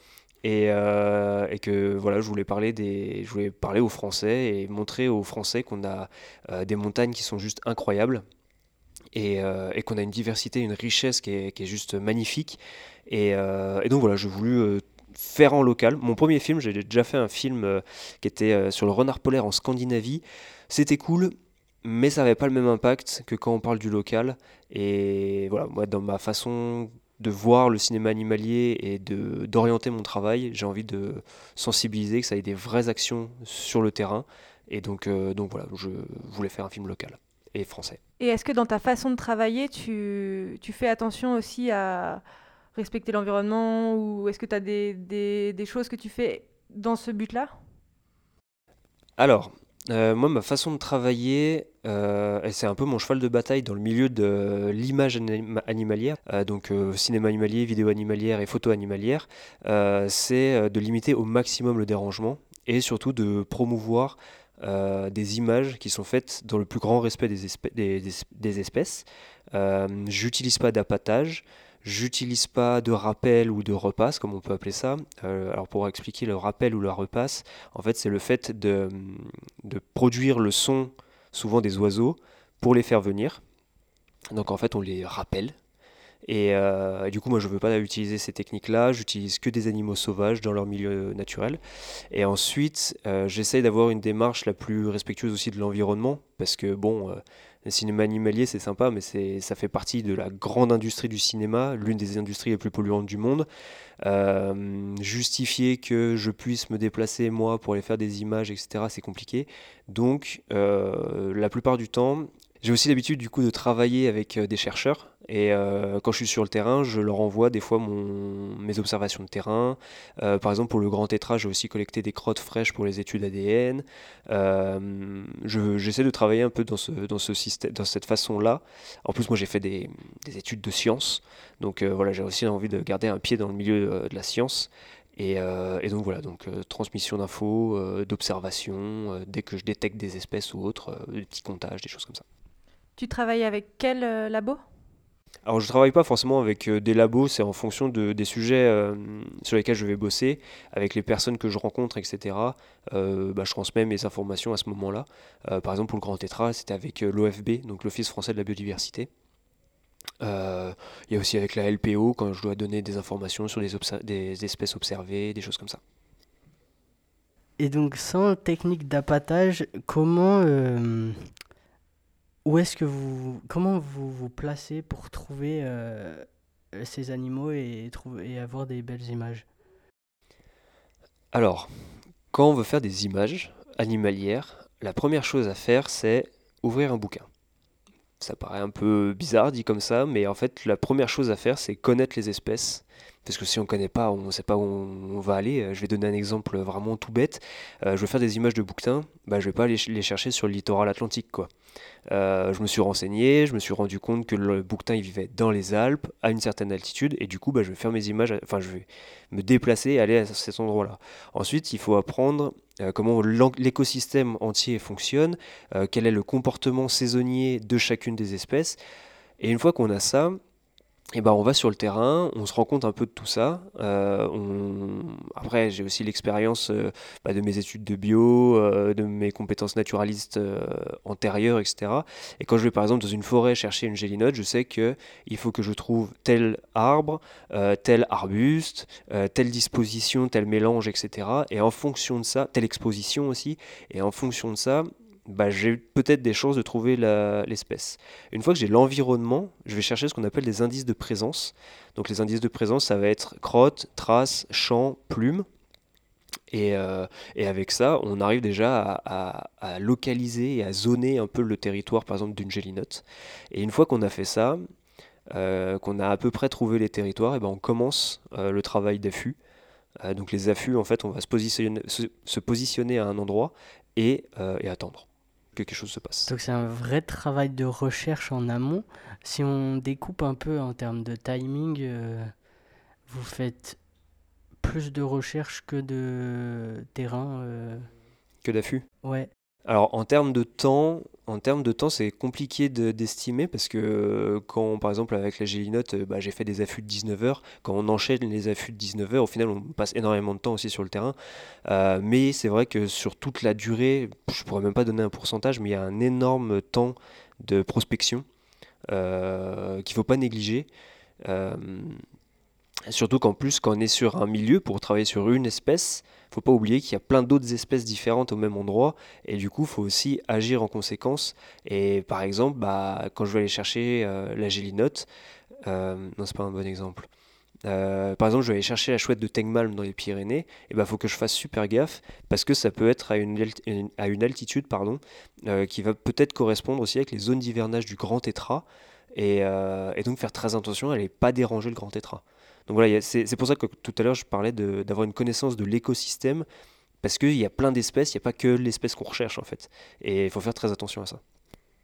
et, 0.46 0.68
euh, 0.70 1.46
et, 1.50 1.60
que 1.60 1.94
voilà, 1.96 2.22
je 2.22 2.28
voulais 2.28 2.46
parler 2.46 2.72
des, 2.72 3.24
je 3.26 3.30
voulais 3.30 3.52
parler 3.52 3.82
aux 3.82 3.90
Français 3.90 4.56
et 4.56 4.68
montrer 4.70 5.10
aux 5.10 5.24
Français 5.24 5.62
qu'on 5.62 5.84
a 5.84 6.10
euh, 6.50 6.64
des 6.64 6.78
montagnes 6.78 7.12
qui 7.12 7.24
sont 7.24 7.38
juste 7.38 7.60
incroyables 7.66 8.24
et, 9.12 9.42
et 9.76 9.84
qu'on 9.84 9.98
a 9.98 10.02
une 10.02 10.10
diversité, 10.10 10.60
une 10.60 10.74
richesse 10.74 11.22
qui 11.22 11.32
est, 11.32 11.52
qui 11.52 11.64
est 11.64 11.68
juste 11.68 11.94
magnifique. 11.94 12.58
Et, 13.06 13.30
et, 13.30 13.90
donc 13.90 14.00
voilà, 14.00 14.16
j'ai 14.16 14.28
voulu 14.28 14.80
faire 15.16 15.54
en 15.54 15.62
local. 15.62 15.98
Mon 15.98 16.16
premier 16.16 16.40
film, 16.40 16.60
j'ai 16.60 16.74
déjà 16.74 17.04
fait 17.04 17.18
un 17.18 17.28
film 17.28 17.64
euh, 17.64 17.82
qui 18.22 18.28
était 18.28 18.54
euh, 18.54 18.72
sur 18.72 18.86
le 18.86 18.92
renard 18.92 19.20
polaire 19.20 19.46
en 19.46 19.52
Scandinavie. 19.52 20.22
C'était 20.70 20.98
cool, 20.98 21.32
mais 21.84 22.10
ça 22.10 22.22
n'avait 22.22 22.36
pas 22.36 22.48
le 22.48 22.54
même 22.54 22.68
impact 22.68 23.24
que 23.26 23.36
quand 23.36 23.54
on 23.54 23.60
parle 23.60 23.80
du 23.80 23.90
local. 23.90 24.38
Et 24.72 25.48
voilà, 25.50 25.68
moi, 25.68 25.86
dans 25.86 26.02
ma 26.02 26.18
façon 26.18 26.90
de 27.20 27.30
voir 27.30 27.70
le 27.70 27.78
cinéma 27.78 28.10
animalier 28.10 28.78
et 28.82 29.00
d'orienter 29.00 29.90
mon 29.90 30.02
travail, 30.02 30.52
j'ai 30.54 30.66
envie 30.66 30.84
de 30.84 31.22
sensibiliser, 31.56 32.22
que 32.22 32.28
ça 32.28 32.36
ait 32.36 32.42
des 32.42 32.54
vraies 32.54 32.90
actions 32.90 33.30
sur 33.44 33.82
le 33.82 33.92
terrain. 33.92 34.26
Et 34.68 34.82
donc, 34.82 35.08
euh, 35.08 35.34
donc 35.34 35.52
voilà, 35.52 35.68
je 35.76 35.90
voulais 36.24 36.50
faire 36.50 36.66
un 36.66 36.70
film 36.70 36.88
local 36.88 37.18
et 37.54 37.64
français. 37.64 38.00
Et 38.20 38.28
est-ce 38.28 38.46
que 38.46 38.52
dans 38.52 38.66
ta 38.66 38.80
façon 38.80 39.12
de 39.12 39.16
travailler, 39.16 39.70
tu, 39.70 40.58
tu 40.62 40.74
fais 40.74 40.88
attention 40.88 41.36
aussi 41.36 41.72
à, 41.72 42.22
respecter 42.76 43.12
l'environnement 43.12 43.96
ou 43.96 44.28
est-ce 44.30 44.40
que 44.40 44.46
tu 44.46 44.56
as 44.56 44.60
des, 44.60 44.94
des, 44.94 45.66
choses 45.66 45.90
que 45.90 45.96
tu 45.96 46.10
fais 46.10 46.46
dans 46.70 46.96
ce 46.96 47.12
but-là? 47.12 47.50
Alors, 49.18 49.52
euh, 49.90 50.16
moi, 50.16 50.30
ma 50.30 50.42
façon 50.42 50.72
de 50.72 50.78
travailler, 50.78 51.68
euh, 51.86 52.40
c'est 52.52 52.66
un 52.66 52.76
peu 52.76 52.86
mon 52.86 52.98
cheval 52.98 53.20
de 53.20 53.28
bataille 53.28 53.62
dans 53.62 53.74
le 53.74 53.80
milieu 53.80 54.10
de 54.10 54.72
l'image 54.74 55.20
animalière, 55.68 56.18
euh, 56.32 56.44
donc 56.44 56.72
cinéma 56.96 57.28
animalier, 57.30 57.66
vidéo 57.66 57.90
animalière 57.90 58.40
et 58.40 58.46
photo 58.46 58.72
animalière, 58.72 59.28
c'est 60.08 60.70
de 60.70 60.80
limiter 60.80 61.14
au 61.14 61.26
maximum 61.26 61.78
le 61.78 61.86
dérangement 61.86 62.38
et 62.66 62.82
surtout 62.82 63.14
de 63.14 63.44
promouvoir 63.44 64.18
des 64.62 65.38
images 65.38 65.78
qui 65.78 65.90
sont 65.90 66.06
faites 66.06 66.44
dans 66.46 66.58
le 66.58 66.64
plus 66.64 66.80
grand 66.80 67.02
respect 67.02 67.28
des, 67.28 67.48
des, 67.76 68.02
des 68.32 68.60
espèces. 68.60 69.04
J'utilise 70.08 70.58
pas 70.58 70.72
d'appâtage. 70.72 71.44
J'utilise 71.84 72.48
pas 72.48 72.80
de 72.80 72.94
rappel 72.94 73.52
ou 73.52 73.62
de 73.62 73.74
repasse, 73.74 74.18
comme 74.18 74.34
on 74.34 74.40
peut 74.40 74.54
appeler 74.54 74.72
ça. 74.72 74.96
Euh, 75.26 75.52
alors 75.52 75.68
pour 75.68 75.88
expliquer 75.88 76.26
le 76.26 76.36
rappel 76.36 76.74
ou 76.76 76.82
la 76.82 76.94
repasse, 76.94 77.44
en 77.74 77.82
fait 77.82 77.98
c'est 77.98 78.10
le 78.10 78.20
fait 78.20 78.58
de, 78.58 78.88
de, 79.66 79.82
produire 79.94 80.40
le 80.40 80.50
son, 80.50 80.92
souvent 81.34 81.60
des 81.60 81.78
oiseaux, 81.78 82.16
pour 82.62 82.74
les 82.74 82.84
faire 82.84 83.02
venir. 83.02 83.42
Donc 84.32 84.50
en 84.50 84.56
fait 84.56 84.76
on 84.76 84.82
les 84.82 85.04
rappelle. 85.06 85.52
Et, 86.30 86.56
euh, 86.56 87.10
du 87.10 87.20
coup 87.20 87.30
moi 87.30 87.42
je 87.42 87.50
ne 87.50 87.52
veux 87.52 87.60
pas 87.60 87.78
utiliser 87.78 88.18
ces 88.18 88.32
techniques-là, 88.32 88.94
j'utilise 88.94 89.40
que 89.40 89.50
des 89.50 89.68
animaux 89.68 89.96
sauvages 89.96 90.40
dans 90.40 90.54
leur 90.54 90.66
milieu 90.66 91.14
naturel. 91.14 91.60
Et 92.12 92.24
ensuite 92.24 92.98
euh, 93.06 93.28
j'essaye 93.28 93.62
d'avoir 93.62 93.90
une 93.90 94.00
démarche 94.00 94.46
la 94.46 94.54
plus 94.54 94.88
respectueuse 94.88 95.34
aussi 95.34 95.52
de 95.52 95.60
l'environnement, 95.60 96.20
parce 96.38 96.56
que 96.56 96.74
bon 96.74 97.14
le 97.66 97.72
cinéma 97.72 98.04
animalier, 98.04 98.46
c'est 98.46 98.60
sympa, 98.60 98.92
mais 98.92 99.02
ça 99.02 99.56
fait 99.56 99.68
partie 99.68 100.04
de 100.04 100.14
la 100.14 100.30
grande 100.30 100.72
industrie 100.72 101.08
du 101.08 101.20
cinéma, 101.20 101.76
l'une 101.76 101.98
des 101.98 102.18
industries 102.18 102.50
les 102.50 102.58
plus 102.58 102.72
polluantes 102.72 103.06
du 103.06 103.18
monde. 103.18 103.48
Euh, 104.06 104.96
justifier 105.00 105.78
que 105.78 106.16
je 106.18 106.32
puisse 106.32 106.70
me 106.70 106.78
déplacer 106.78 107.30
moi 107.30 107.60
pour 107.60 107.74
aller 107.74 107.82
faire 107.82 107.98
des 107.98 108.22
images, 108.22 108.52
etc., 108.52 108.86
c'est 108.90 109.02
compliqué. 109.02 109.48
Donc, 109.88 110.44
euh, 110.52 111.34
la 111.34 111.50
plupart 111.50 111.78
du 111.78 111.88
temps, 111.88 112.28
J'ai 112.64 112.72
aussi 112.72 112.88
l'habitude 112.88 113.20
du 113.20 113.30
coup 113.30 113.44
de 113.44 113.50
travailler 113.50 114.08
avec 114.08 114.40
des 114.40 114.56
chercheurs 114.56 115.10
et 115.28 115.52
quand 116.02 116.14
je 116.14 116.18
suis 116.18 116.28
sur 116.28 116.44
le 116.44 116.48
terrain, 116.48 116.86
je 116.86 117.02
leur 117.02 117.20
envoie 117.20 117.50
des 117.50 117.60
fois 117.60 117.78
mes 117.78 118.80
observations 118.80 119.22
de 119.22 119.28
terrain. 119.28 119.78
par 120.18 120.50
exemple, 120.50 120.70
pour 120.70 120.80
le 120.80 120.90
grand 120.90 121.08
tétra, 121.08 121.38
j'ai 121.38 121.50
aussi 121.50 121.68
collecté 121.68 122.02
des 122.02 122.14
crottes 122.14 122.40
fraîches 122.40 122.72
pour 122.72 122.86
les 122.86 123.02
études 123.02 123.26
ADN. 123.26 123.84
J'essaie 125.44 126.06
de 126.06 126.10
travailler 126.10 126.42
un 126.42 126.50
peu 126.50 126.64
dans, 126.64 126.78
ce, 126.78 127.34
système, 127.34 127.72
dans 127.72 127.84
cette 127.84 128.06
façon-là. 128.06 128.62
En 129.04 129.12
plus, 129.12 129.30
moi, 129.30 129.36
j'ai 129.36 129.46
fait 129.46 129.60
des, 129.60 129.90
des, 130.26 130.38
études 130.38 130.62
de 130.62 130.72
sciences. 130.72 131.22
Donc 131.60 131.84
voilà, 131.84 132.14
j'ai 132.14 132.24
aussi 132.24 132.48
envie 132.48 132.70
de 132.70 132.80
garder 132.80 133.08
un 133.08 133.20
pied 133.20 133.36
dans 133.36 133.50
le 133.50 133.54
milieu 133.54 134.08
de 134.10 134.16
la 134.16 134.24
science. 134.24 134.70
Et, 135.18 135.34
et, 135.34 135.90
donc 135.90 136.06
voilà, 136.06 136.22
donc 136.22 136.48
transmission 136.70 137.18
d'infos, 137.18 138.06
d'observations, 138.06 139.22
dès 139.28 139.42
que 139.42 139.58
je 139.58 139.66
détecte 139.66 139.98
des 139.98 140.16
espèces 140.16 140.54
ou 140.54 140.62
autres, 140.64 140.98
des 141.10 141.26
petits 141.26 141.44
comptages, 141.44 141.82
des 141.82 141.90
choses 141.90 142.06
comme 142.06 142.16
ça. 142.16 142.24
Tu 142.96 143.08
travailles 143.08 143.44
avec 143.44 143.78
quel 143.78 144.00
labo? 144.32 144.58
Alors 145.46 145.60
je 145.60 145.68
travaille 145.68 145.92
pas 145.92 146.04
forcément 146.04 146.40
avec 146.40 146.70
euh, 146.70 146.80
des 146.80 146.94
labos, 146.94 147.28
c'est 147.28 147.44
en 147.44 147.52
fonction 147.52 147.90
de, 147.90 148.14
des 148.14 148.24
sujets 148.24 148.66
euh, 148.66 148.96
sur 149.42 149.58
lesquels 149.58 149.76
je 149.76 149.86
vais 149.86 149.98
bosser, 149.98 150.40
avec 150.72 150.96
les 150.96 151.02
personnes 151.02 151.38
que 151.38 151.50
je 151.50 151.58
rencontre, 151.58 151.98
etc. 151.98 152.36
Euh, 152.94 153.34
bah, 153.34 153.44
je 153.46 153.52
transmets 153.52 153.86
mes 153.86 154.06
informations 154.06 154.54
à 154.54 154.58
ce 154.58 154.70
moment-là. 154.70 155.06
par 155.62 155.74
exemple 155.74 155.90
pour 155.90 155.98
le 155.98 156.02
Grand 156.02 156.18
Tétra, 156.18 156.54
c'était 156.54 156.74
avec 156.74 157.02
l'OFB, 157.02 157.66
donc 157.66 157.84
l'Office 157.84 158.10
français 158.10 158.32
de 158.32 158.38
la 158.38 158.44
biodiversité. 158.44 159.10
Il 160.22 160.76
y 161.10 161.18
a 161.18 161.20
aussi 161.20 161.38
avec 161.38 161.56
la 161.56 161.70
LPO 161.70 162.14
quand 162.14 162.32
je 162.32 162.42
dois 162.42 162.56
donner 162.56 162.82
des 162.82 162.96
informations 162.96 163.50
sur 163.50 163.60
des, 163.60 163.70
des 164.04 164.46
espèces 164.46 164.76
observées, 164.78 165.34
des 165.34 165.42
choses 165.42 165.58
comme 165.58 165.68
ça. 165.68 165.80
Et 167.60 167.68
donc 167.68 167.98
sans 167.98 168.36
technique 168.36 168.88
d'appâtage, 168.88 169.68
comment 169.86 170.42
où 172.46 172.58
est-ce 172.58 172.76
que 172.76 172.86
vous, 172.86 173.42
comment 173.48 173.80
vous 173.80 174.12
vous 174.12 174.30
placez 174.30 174.82
pour 174.82 175.10
trouver 175.10 175.62
euh, 175.64 176.24
ces 176.84 177.12
animaux 177.12 177.52
et, 177.52 177.90
et 178.24 178.40
avoir 178.40 178.66
des 178.66 178.82
belles 178.82 179.10
images? 179.10 179.46
Alors, 181.32 181.70
quand 182.32 182.50
on 182.50 182.54
veut 182.54 182.64
faire 182.64 182.82
des 182.82 183.06
images 183.06 183.54
animalières, 183.78 184.68
la 184.82 184.94
première 184.94 185.24
chose 185.24 185.48
à 185.48 185.56
faire, 185.56 185.90
c'est 185.90 186.32
ouvrir 186.62 186.94
un 186.94 186.98
bouquin. 186.98 187.26
Ça 188.20 188.36
paraît 188.36 188.60
un 188.60 188.70
peu 188.70 189.14
bizarre 189.14 189.52
dit 189.52 189.64
comme 189.64 189.80
ça, 189.80 190.06
mais 190.06 190.28
en 190.28 190.34
fait, 190.34 190.66
la 190.66 190.78
première 190.78 191.10
chose 191.10 191.32
à 191.32 191.36
faire, 191.36 191.58
c'est 191.58 191.76
connaître 191.76 192.18
les 192.18 192.30
espèces 192.30 192.86
parce 193.26 193.38
que 193.38 193.46
si 193.46 193.60
on 193.60 193.64
ne 193.64 193.68
connaît 193.68 193.90
pas, 193.90 194.12
on 194.12 194.18
ne 194.18 194.32
sait 194.32 194.44
pas 194.44 194.58
où 194.58 194.62
on, 194.62 195.20
va 195.20 195.36
aller. 195.36 195.74
Je 195.74 195.82
vais 195.82 195.88
donner 195.88 196.08
un 196.08 196.14
exemple 196.14 196.58
vraiment 196.58 196.98
tout 196.98 197.12
bête. 197.12 197.40
Euh, 197.86 197.96
je 197.96 198.02
veux 198.02 198.08
faire 198.08 198.20
des 198.20 198.36
images 198.36 198.54
de 198.54 198.62
bouquetins, 198.62 199.02
bah, 199.28 199.40
je 199.40 199.48
ne 199.48 199.50
vais 199.52 199.56
pas 199.56 199.64
aller 199.64 199.78
les 199.88 200.02
chercher 200.02 200.32
sur 200.32 200.48
le 200.48 200.54
littoral 200.54 200.90
atlantique. 200.90 201.32
Quoi. 201.32 201.48
Euh, 202.12 202.54
je 202.54 202.62
me 202.62 202.68
suis 202.68 202.82
renseigné, 202.82 203.48
je 203.48 203.54
me 203.54 203.60
suis 203.60 203.74
rendu 203.74 204.00
compte 204.00 204.26
que 204.26 204.36
le 204.36 204.62
bouquetin 204.62 204.96
il 204.96 205.02
vivait 205.02 205.30
dans 205.36 205.52
les 205.52 205.74
Alpes, 205.74 206.08
à 206.22 206.32
une 206.32 206.42
certaine 206.42 206.72
altitude, 206.72 207.16
et 207.20 207.28
du 207.28 207.40
coup, 207.40 207.52
bah, 207.52 207.64
je 207.64 207.70
vais 207.70 207.76
faire 207.76 207.92
mes 207.92 208.08
images, 208.08 208.34
enfin, 208.44 208.60
je 208.60 208.70
vais 208.70 208.88
me 209.32 209.42
déplacer 209.42 209.92
et 209.92 210.00
aller 210.00 210.18
à 210.18 210.26
cet 210.26 210.60
endroit-là. 210.60 211.00
Ensuite, 211.34 211.72
il 211.72 211.80
faut 211.80 211.96
apprendre 211.96 212.54
euh, 212.82 212.92
comment 212.92 213.22
l'écosystème 213.22 214.38
entier 214.42 214.80
fonctionne, 214.80 215.38
quel 215.92 216.08
est 216.08 216.12
le 216.12 216.24
comportement 216.24 216.88
saisonnier 216.88 217.60
de 217.60 217.78
chacune 217.78 218.16
des 218.16 218.34
espèces. 218.34 218.76
Et 219.40 219.50
une 219.50 219.60
fois 219.60 219.74
qu'on 219.74 219.90
a 219.90 220.00
ça, 220.00 220.32
et 221.14 221.22
ben 221.22 221.32
on 221.32 221.44
va 221.44 221.54
sur 221.54 221.70
le 221.70 221.76
terrain, 221.76 222.32
on 222.36 222.46
se 222.46 222.54
rend 222.54 222.66
compte 222.66 222.86
un 222.86 222.92
peu 222.92 223.06
de 223.06 223.12
tout 223.12 223.26
ça. 223.26 223.62
Euh, 223.80 224.28
après, 225.36 225.70
j'ai 225.70 225.84
aussi 225.84 226.04
l'expérience 226.04 226.72
euh, 226.72 226.92
bah, 227.24 227.34
de 227.34 227.42
mes 227.42 227.60
études 227.60 227.84
de 227.84 227.96
bio, 227.96 228.58
euh, 228.58 228.96
de 228.96 229.04
mes 229.04 229.32
compétences 229.32 229.76
naturalistes 229.76 230.40
antérieures, 231.06 231.60
etc. 231.60 231.92
Et 232.40 232.46
quand 232.46 232.58
je 232.58 232.64
vais 232.64 232.72
par 232.72 232.84
exemple 232.84 233.04
dans 233.04 233.10
une 233.10 233.24
forêt 233.24 233.54
chercher 233.54 233.86
une 233.88 233.96
gélinote, 233.96 234.34
je 234.34 234.44
sais 234.44 234.66
que 234.66 234.96
il 235.28 235.38
faut 235.38 235.52
que 235.52 235.62
je 235.62 235.72
trouve 235.72 236.12
tel 236.24 236.58
arbre, 236.74 237.22
tel 237.84 238.08
arbuste, 238.10 238.88
telle 239.34 239.52
disposition, 239.52 240.28
tel 240.28 240.46
mélange, 240.46 240.88
etc. 240.88 241.28
Et 241.52 241.62
en 241.62 241.72
fonction 241.72 242.20
de 242.20 242.26
ça, 242.26 242.50
telle 242.52 242.64
exposition 242.64 243.28
aussi. 243.28 243.58
Et 243.92 244.02
en 244.02 244.12
fonction 244.12 244.52
de 244.52 244.58
ça, 244.58 244.84
bah, 245.28 245.50
j'ai 245.50 245.78
peut-être 245.78 246.22
des 246.22 246.34
chances 246.34 246.56
de 246.56 246.62
trouver 246.62 246.98
l'espèce. 247.48 247.98
Une 248.32 248.42
fois 248.42 248.54
que 248.54 248.60
j'ai 248.60 248.68
l'environnement, 248.68 249.50
je 249.66 249.76
vais 249.76 249.82
chercher 249.82 250.08
ce 250.08 250.14
qu'on 250.14 250.24
appelle 250.24 250.44
des 250.44 250.62
indices 250.62 250.86
de 250.86 250.94
présence. 250.94 251.54
Donc 251.96 252.10
les 252.10 252.22
indices 252.22 252.42
de 252.42 252.48
présence, 252.48 252.86
ça 252.86 252.98
va 252.98 253.08
être 253.08 253.40
crotte, 253.40 253.88
trace, 253.96 254.46
champ, 254.52 254.98
plume. 255.08 255.46
Et, 256.52 256.76
euh, 256.76 257.08
et, 257.36 257.48
avec 257.48 257.72
ça, 257.72 258.00
on 258.04 258.20
arrive 258.22 258.42
déjà 258.42 259.02
à, 259.06 259.80
localiser 259.80 260.58
et 260.58 260.64
à 260.64 260.72
zoner 260.74 261.18
un 261.18 261.28
peu 261.28 261.42
le 261.42 261.58
territoire, 261.58 262.06
par 262.06 262.16
exemple, 262.16 262.36
d'une 262.36 262.52
gélinote. 262.52 263.04
Et 263.52 263.64
une 263.64 263.72
fois 263.72 263.86
qu'on 263.86 264.02
a 264.02 264.10
fait 264.10 264.26
ça, 264.26 264.58
euh, 265.36 265.80
qu'on 265.80 266.00
a 266.00 266.10
à 266.10 266.18
peu 266.18 266.32
près 266.32 266.50
trouvé 266.50 266.80
les 266.80 266.90
territoires, 266.90 267.36
et 267.36 267.40
ben 267.40 267.48
on 267.48 267.58
commence 267.58 268.22
euh, 268.38 268.52
le 268.52 268.62
travail 268.62 269.00
d'affût. 269.00 269.36
donc 270.16 270.32
les 270.32 270.50
affûts, 270.50 270.76
en 270.76 270.84
fait, 270.84 271.06
on 271.06 271.12
va 271.12 271.22
se 271.22 271.28
positionner, 271.28 271.82
se, 271.88 272.40
positionner 272.40 273.00
à 273.00 273.06
un 273.06 273.18
endroit 273.18 273.54
et, 273.96 274.26
et 274.60 274.70
attendre 274.70 275.08
que 275.54 275.64
quelque 275.64 275.76
chose 275.76 275.92
se 275.92 276.00
passe. 276.00 276.28
Donc 276.30 276.40
c'est 276.40 276.52
un 276.52 276.68
vrai 276.68 277.02
travail 277.02 277.50
de 277.50 277.66
recherche 277.66 278.32
en 278.32 278.50
amont. 278.50 278.84
Si 279.24 279.44
on 279.44 279.78
découpe 279.78 280.22
un 280.22 280.36
peu 280.36 280.60
en 280.60 280.74
termes 280.74 281.04
de 281.04 281.16
timing, 281.16 281.78
euh, 281.82 282.24
vous 283.08 283.24
faites 283.24 283.78
plus 284.62 284.92
de 284.92 285.02
recherche 285.02 285.64
que 285.66 285.76
de 285.76 286.86
terrain. 286.94 287.42
Euh. 287.42 287.80
Que 288.44 288.52
d'affût 288.52 288.86
Ouais. 289.04 289.30
Alors 289.66 289.94
en 289.94 290.06
termes 290.06 290.34
de 290.34 290.44
temps, 290.44 291.02
en 291.26 291.40
termes 291.40 291.64
de 291.64 291.72
temps, 291.72 291.90
c'est 291.90 292.12
compliqué 292.12 292.68
d'estimer 292.68 293.48
parce 293.48 293.70
que 293.70 293.78
euh, 293.78 294.40
quand, 294.46 294.78
par 294.78 294.92
exemple, 294.92 295.16
avec 295.16 295.40
la 295.40 295.46
gélinote, 295.46 295.94
euh, 295.94 296.06
bah, 296.06 296.20
j'ai 296.20 296.32
fait 296.32 296.44
des 296.44 296.60
affûts 296.60 296.82
de 296.82 296.88
19 296.88 297.24
heures. 297.24 297.42
Quand 297.62 297.74
on 297.74 297.88
enchaîne 297.88 298.30
les 298.30 298.50
affûts 298.50 298.74
de 298.74 298.78
19 298.78 299.14
heures, 299.16 299.24
au 299.24 299.28
final, 299.28 299.48
on 299.48 299.62
passe 299.62 299.94
énormément 299.96 300.34
de 300.34 300.40
temps 300.40 300.54
aussi 300.54 300.70
sur 300.70 300.84
le 300.84 300.90
terrain. 300.90 301.16
Euh, 301.70 302.02
mais 302.04 302.34
c'est 302.34 302.50
vrai 302.50 302.66
que 302.66 302.88
sur 302.88 303.16
toute 303.16 303.42
la 303.42 303.54
durée, 303.54 304.10
je 304.32 304.44
pourrais 304.44 304.62
même 304.62 304.74
pas 304.74 304.84
donner 304.84 305.04
un 305.04 305.10
pourcentage, 305.10 305.60
mais 305.62 305.70
il 305.70 305.72
y 305.74 305.76
a 305.76 305.82
un 305.82 306.02
énorme 306.02 306.62
temps 306.62 306.96
de 307.46 307.62
prospection 307.62 308.26
qu'il 308.90 308.96
ne 308.98 309.94
faut 309.94 310.04
pas 310.04 310.18
négliger. 310.18 310.68
Surtout 312.90 313.20
qu'en 313.20 313.34
plus, 313.34 313.60
quand 313.60 313.78
on 313.78 313.80
est 313.80 313.88
sur 313.88 314.22
un 314.22 314.28
milieu, 314.28 314.60
pour 314.60 314.80
travailler 314.80 315.06
sur 315.06 315.32
une 315.32 315.46
espèce, 315.46 316.04
faut 316.34 316.42
pas 316.42 316.52
oublier 316.52 316.82
qu'il 316.82 316.94
y 316.94 316.96
a 316.96 317.00
plein 317.00 317.24
d'autres 317.24 317.54
espèces 317.54 317.86
différentes 317.86 318.32
au 318.32 318.36
même 318.36 318.58
endroit, 318.58 318.96
et 319.26 319.38
du 319.38 319.50
coup, 319.50 319.66
faut 319.66 319.84
aussi 319.84 320.20
agir 320.28 320.64
en 320.64 320.68
conséquence. 320.68 321.36
Et 321.66 322.02
par 322.02 322.22
exemple, 322.22 322.60
bah, 322.60 323.10
quand 323.14 323.26
je 323.26 323.34
vais 323.34 323.40
aller 323.40 323.48
chercher 323.48 324.04
euh, 324.06 324.36
la 324.36 324.50
gélinote, 324.50 325.06
euh, 325.68 325.96
non, 326.18 326.26
c'est 326.26 326.36
pas 326.36 326.44
un 326.44 326.52
bon 326.52 326.66
exemple. 326.66 327.08
Euh, 327.66 328.16
par 328.18 328.28
exemple, 328.28 328.44
je 328.44 328.50
vais 328.50 328.56
aller 328.56 328.62
chercher 328.62 328.92
la 328.92 328.98
chouette 328.98 329.20
de 329.20 329.28
Tengmalm 329.28 329.74
dans 329.76 329.84
les 329.84 329.94
Pyrénées, 329.94 330.46
et 330.70 330.74
bah 330.74 330.86
faut 330.86 330.98
que 330.98 331.08
je 331.08 331.16
fasse 331.16 331.32
super 331.32 331.66
gaffe 331.70 332.02
parce 332.28 332.44
que 332.44 332.54
ça 332.54 332.72
peut 332.72 332.90
être 332.90 333.14
à 333.14 333.18
une, 333.18 333.40
altitude 334.22 334.68
pardon, 334.68 335.00
qui 335.70 335.82
va 335.82 335.94
peut-être 335.94 336.34
correspondre 336.34 336.82
aussi 336.82 336.98
avec 336.98 337.12
les 337.12 337.20
zones 337.20 337.40
d'hivernage 337.40 337.86
du 337.86 337.96
grand 337.96 338.20
tétra, 338.20 338.66
et, 339.16 339.38
et, 339.38 340.04
donc 340.04 340.20
faire 340.20 340.34
très 340.34 340.56
attention 340.56 340.92
à 340.92 340.98
ne 340.98 341.08
pas 341.08 341.32
déranger 341.32 341.70
le 341.70 341.76
grand 341.76 341.90
tétra. 341.90 342.26
Donc 342.68 342.76
voilà, 342.76 343.02
c'est 343.02 343.36
pour 343.36 343.48
ça 343.48 343.56
que 343.56 343.66
tout 343.66 343.94
à 343.98 344.04
l'heure 344.04 344.16
je 344.16 344.26
parlais 344.26 344.52
d'avoir 344.52 345.04
une 345.04 345.14
connaissance 345.14 345.58
de 345.58 345.66
l'écosystème, 345.66 346.46
parce 347.02 347.18
qu'il 347.18 347.36
y 347.36 347.46
a 347.46 347.50
plein 347.50 347.72
d'espèces, 347.72 348.14
il 348.14 348.18
n'y 348.18 348.22
a 348.22 348.26
pas 348.26 348.34
que 348.34 348.48
l'espèce 348.48 348.96
qu'on 348.96 349.04
recherche 349.04 349.38
en 349.38 349.44
fait. 349.44 349.70
Et 350.02 350.26
il 350.26 350.32
faut 350.32 350.40
faire 350.40 350.54
très 350.54 350.72
attention 350.72 351.02
à 351.02 351.06
ça. 351.06 351.22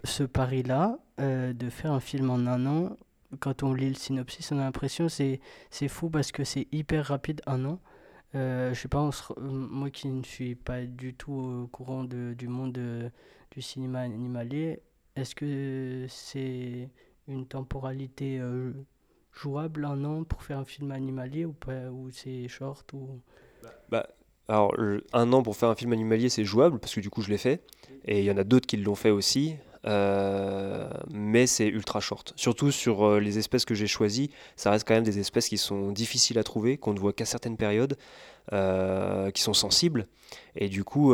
Ce 0.06 0.24
pari-là, 0.24 0.98
euh, 1.20 1.52
de 1.52 1.70
faire 1.70 1.92
un 1.92 2.00
film 2.00 2.30
en 2.30 2.48
un 2.48 2.66
an, 2.66 2.98
quand 3.40 3.64
on 3.64 3.74
lit 3.74 3.90
le 3.90 3.96
synopsis, 3.96 4.52
on 4.52 4.60
a 4.60 4.64
l'impression 4.64 5.10
c'est 5.10 5.40
c'est 5.70 5.88
fou 5.88 6.10
parce 6.10 6.32
que 6.32 6.44
c'est 6.44 6.68
hyper 6.72 7.08
rapide 7.08 7.42
un 7.46 7.66
an. 7.66 7.80
Euh, 8.36 8.74
je 8.74 8.80
sais 8.80 8.88
pas, 8.88 9.10
moi 9.40 9.90
qui 9.90 10.08
ne 10.08 10.24
suis 10.24 10.56
pas 10.56 10.86
du 10.86 11.16
tout 11.16 11.34
au 11.34 11.68
courant 11.68 12.04
du 12.04 12.48
monde 12.48 12.78
euh, 12.78 13.10
du 13.52 13.62
cinéma 13.62 14.02
animalier, 14.02 14.82
est-ce 15.16 15.34
que 15.36 16.06
c'est 16.08 16.90
une 17.28 17.48
temporalité 17.48 18.40
euh, 18.40 18.72
jouable 19.34 19.86
un 19.86 20.04
an 20.04 20.24
pour 20.24 20.44
faire 20.44 20.58
un 20.58 20.66
film 20.66 20.92
animalier 20.92 21.46
ou, 21.46 21.54
pas, 21.54 21.90
ou 21.92 22.10
c'est 22.12 22.48
short 22.48 22.92
ou... 22.94 23.22
Bah, 23.90 24.08
alors, 24.48 24.76
un 25.14 25.32
an 25.34 25.44
pour 25.44 25.56
faire 25.56 25.70
un 25.70 25.76
film 25.76 25.94
animalier, 25.94 26.30
c'est 26.30 26.44
jouable 26.44 26.80
parce 26.80 26.96
que 26.96 27.00
du 27.00 27.10
coup, 27.10 27.22
je 27.22 27.30
l'ai 27.30 27.38
fait. 27.38 27.62
Et 28.06 28.20
il 28.20 28.26
y 28.26 28.32
en 28.32 28.38
a 28.38 28.44
d'autres 28.44 28.66
qui 28.66 28.78
l'ont 28.78 28.96
fait 28.96 29.12
aussi. 29.12 29.56
Euh, 29.86 30.90
mais 31.10 31.48
c'est 31.48 31.68
ultra 31.68 32.00
short. 32.00 32.34
Surtout 32.36 32.72
sur 32.72 33.06
euh, 33.06 33.20
les 33.20 33.38
espèces 33.38 33.66
que 33.66 33.76
j'ai 33.76 33.88
choisies, 33.88 34.30
ça 34.56 34.72
reste 34.72 34.88
quand 34.88 34.94
même 34.94 35.04
des 35.04 35.20
espèces 35.20 35.48
qui 35.48 35.58
sont 35.58 35.92
difficiles 35.92 36.38
à 36.38 36.44
trouver, 36.44 36.78
qu'on 36.78 36.94
ne 36.94 37.00
voit 37.00 37.14
qu'à 37.14 37.26
certaines 37.26 37.58
périodes, 37.58 37.98
euh, 38.52 39.32
qui 39.32 39.42
sont 39.42 39.54
sensibles. 39.54 40.08
Et 40.56 40.68
du 40.68 40.84
coup, 40.84 41.14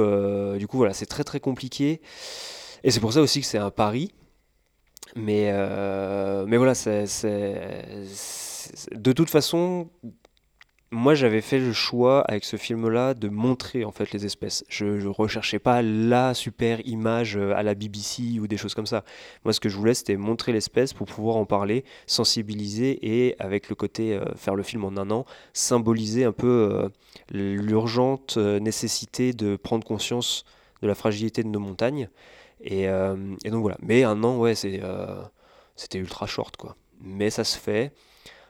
du 0.58 0.68
coup 0.68 0.78
voilà, 0.78 0.94
c'est 0.94 1.06
très 1.06 1.24
très 1.24 1.40
compliqué. 1.40 2.02
Et 2.84 2.92
c'est 2.92 3.00
pour 3.00 3.14
ça 3.14 3.22
aussi 3.22 3.42
que 3.42 3.48
c'est 3.48 3.58
un 3.58 3.72
pari. 3.72 4.12
Mais, 5.16 5.50
euh, 5.54 6.46
mais 6.46 6.58
voilà, 6.58 6.76
c'est, 6.76 7.06
de 8.92 9.12
toute 9.14 9.30
façon, 9.30 9.90
moi 10.92 11.16
j'avais 11.16 11.40
fait 11.40 11.60
le 11.60 11.72
choix 11.72 12.20
avec 12.24 12.44
ce 12.44 12.58
film-là 12.58 13.14
de 13.14 13.30
montrer 13.30 13.86
en 13.86 13.92
fait 13.92 14.12
les 14.12 14.26
espèces. 14.26 14.66
Je, 14.68 14.86
ne 14.86 15.08
recherchais 15.08 15.58
pas 15.60 15.82
la 15.82 16.34
super 16.34 16.86
image 16.86 17.38
euh, 17.38 17.56
à 17.56 17.64
la 17.64 17.76
BBC 17.76 18.40
ou 18.42 18.48
des 18.48 18.58
choses 18.58 18.74
comme 18.74 18.86
ça. 18.86 19.06
Moi 19.46 19.54
ce 19.54 19.62
que 19.62 19.70
je 19.70 19.78
voulais 19.78 19.94
c'était 19.94 20.18
montrer 20.18 20.52
l'espèce 20.52 20.92
pour 20.92 21.08
pouvoir 21.08 21.38
en 21.38 21.46
parler, 21.46 21.86
sensibiliser 22.08 23.00
et 23.02 23.38
avec 23.40 23.70
le 23.70 23.76
côté 23.76 24.16
euh, 24.16 24.26
faire 24.36 24.56
le 24.56 24.64
film 24.64 24.84
en 24.84 24.98
un 24.98 25.12
an, 25.12 25.26
symboliser 25.54 26.26
un 26.26 26.34
peu 26.34 26.90
l'urgente 27.32 28.36
nécessité 28.38 29.32
de 29.32 29.56
prendre 29.56 29.88
conscience 29.88 30.44
de 30.82 30.88
la 30.88 30.96
fragilité 30.96 31.42
de 31.42 31.48
nos 31.48 31.60
montagnes. 31.60 32.10
Et, 32.62 32.84
et 32.84 33.50
donc 33.50 33.62
voilà. 33.62 33.78
Mais 33.82 34.04
un 34.04 34.24
an 34.24 34.38
ouais 34.38 34.56
c'est 34.56 34.82
c'était 35.76 36.00
ultra 36.00 36.28
short 36.28 36.56
quoi. 36.58 36.76
Mais 37.02 37.30
ça 37.30 37.44
se 37.44 37.58
fait. 37.58 37.94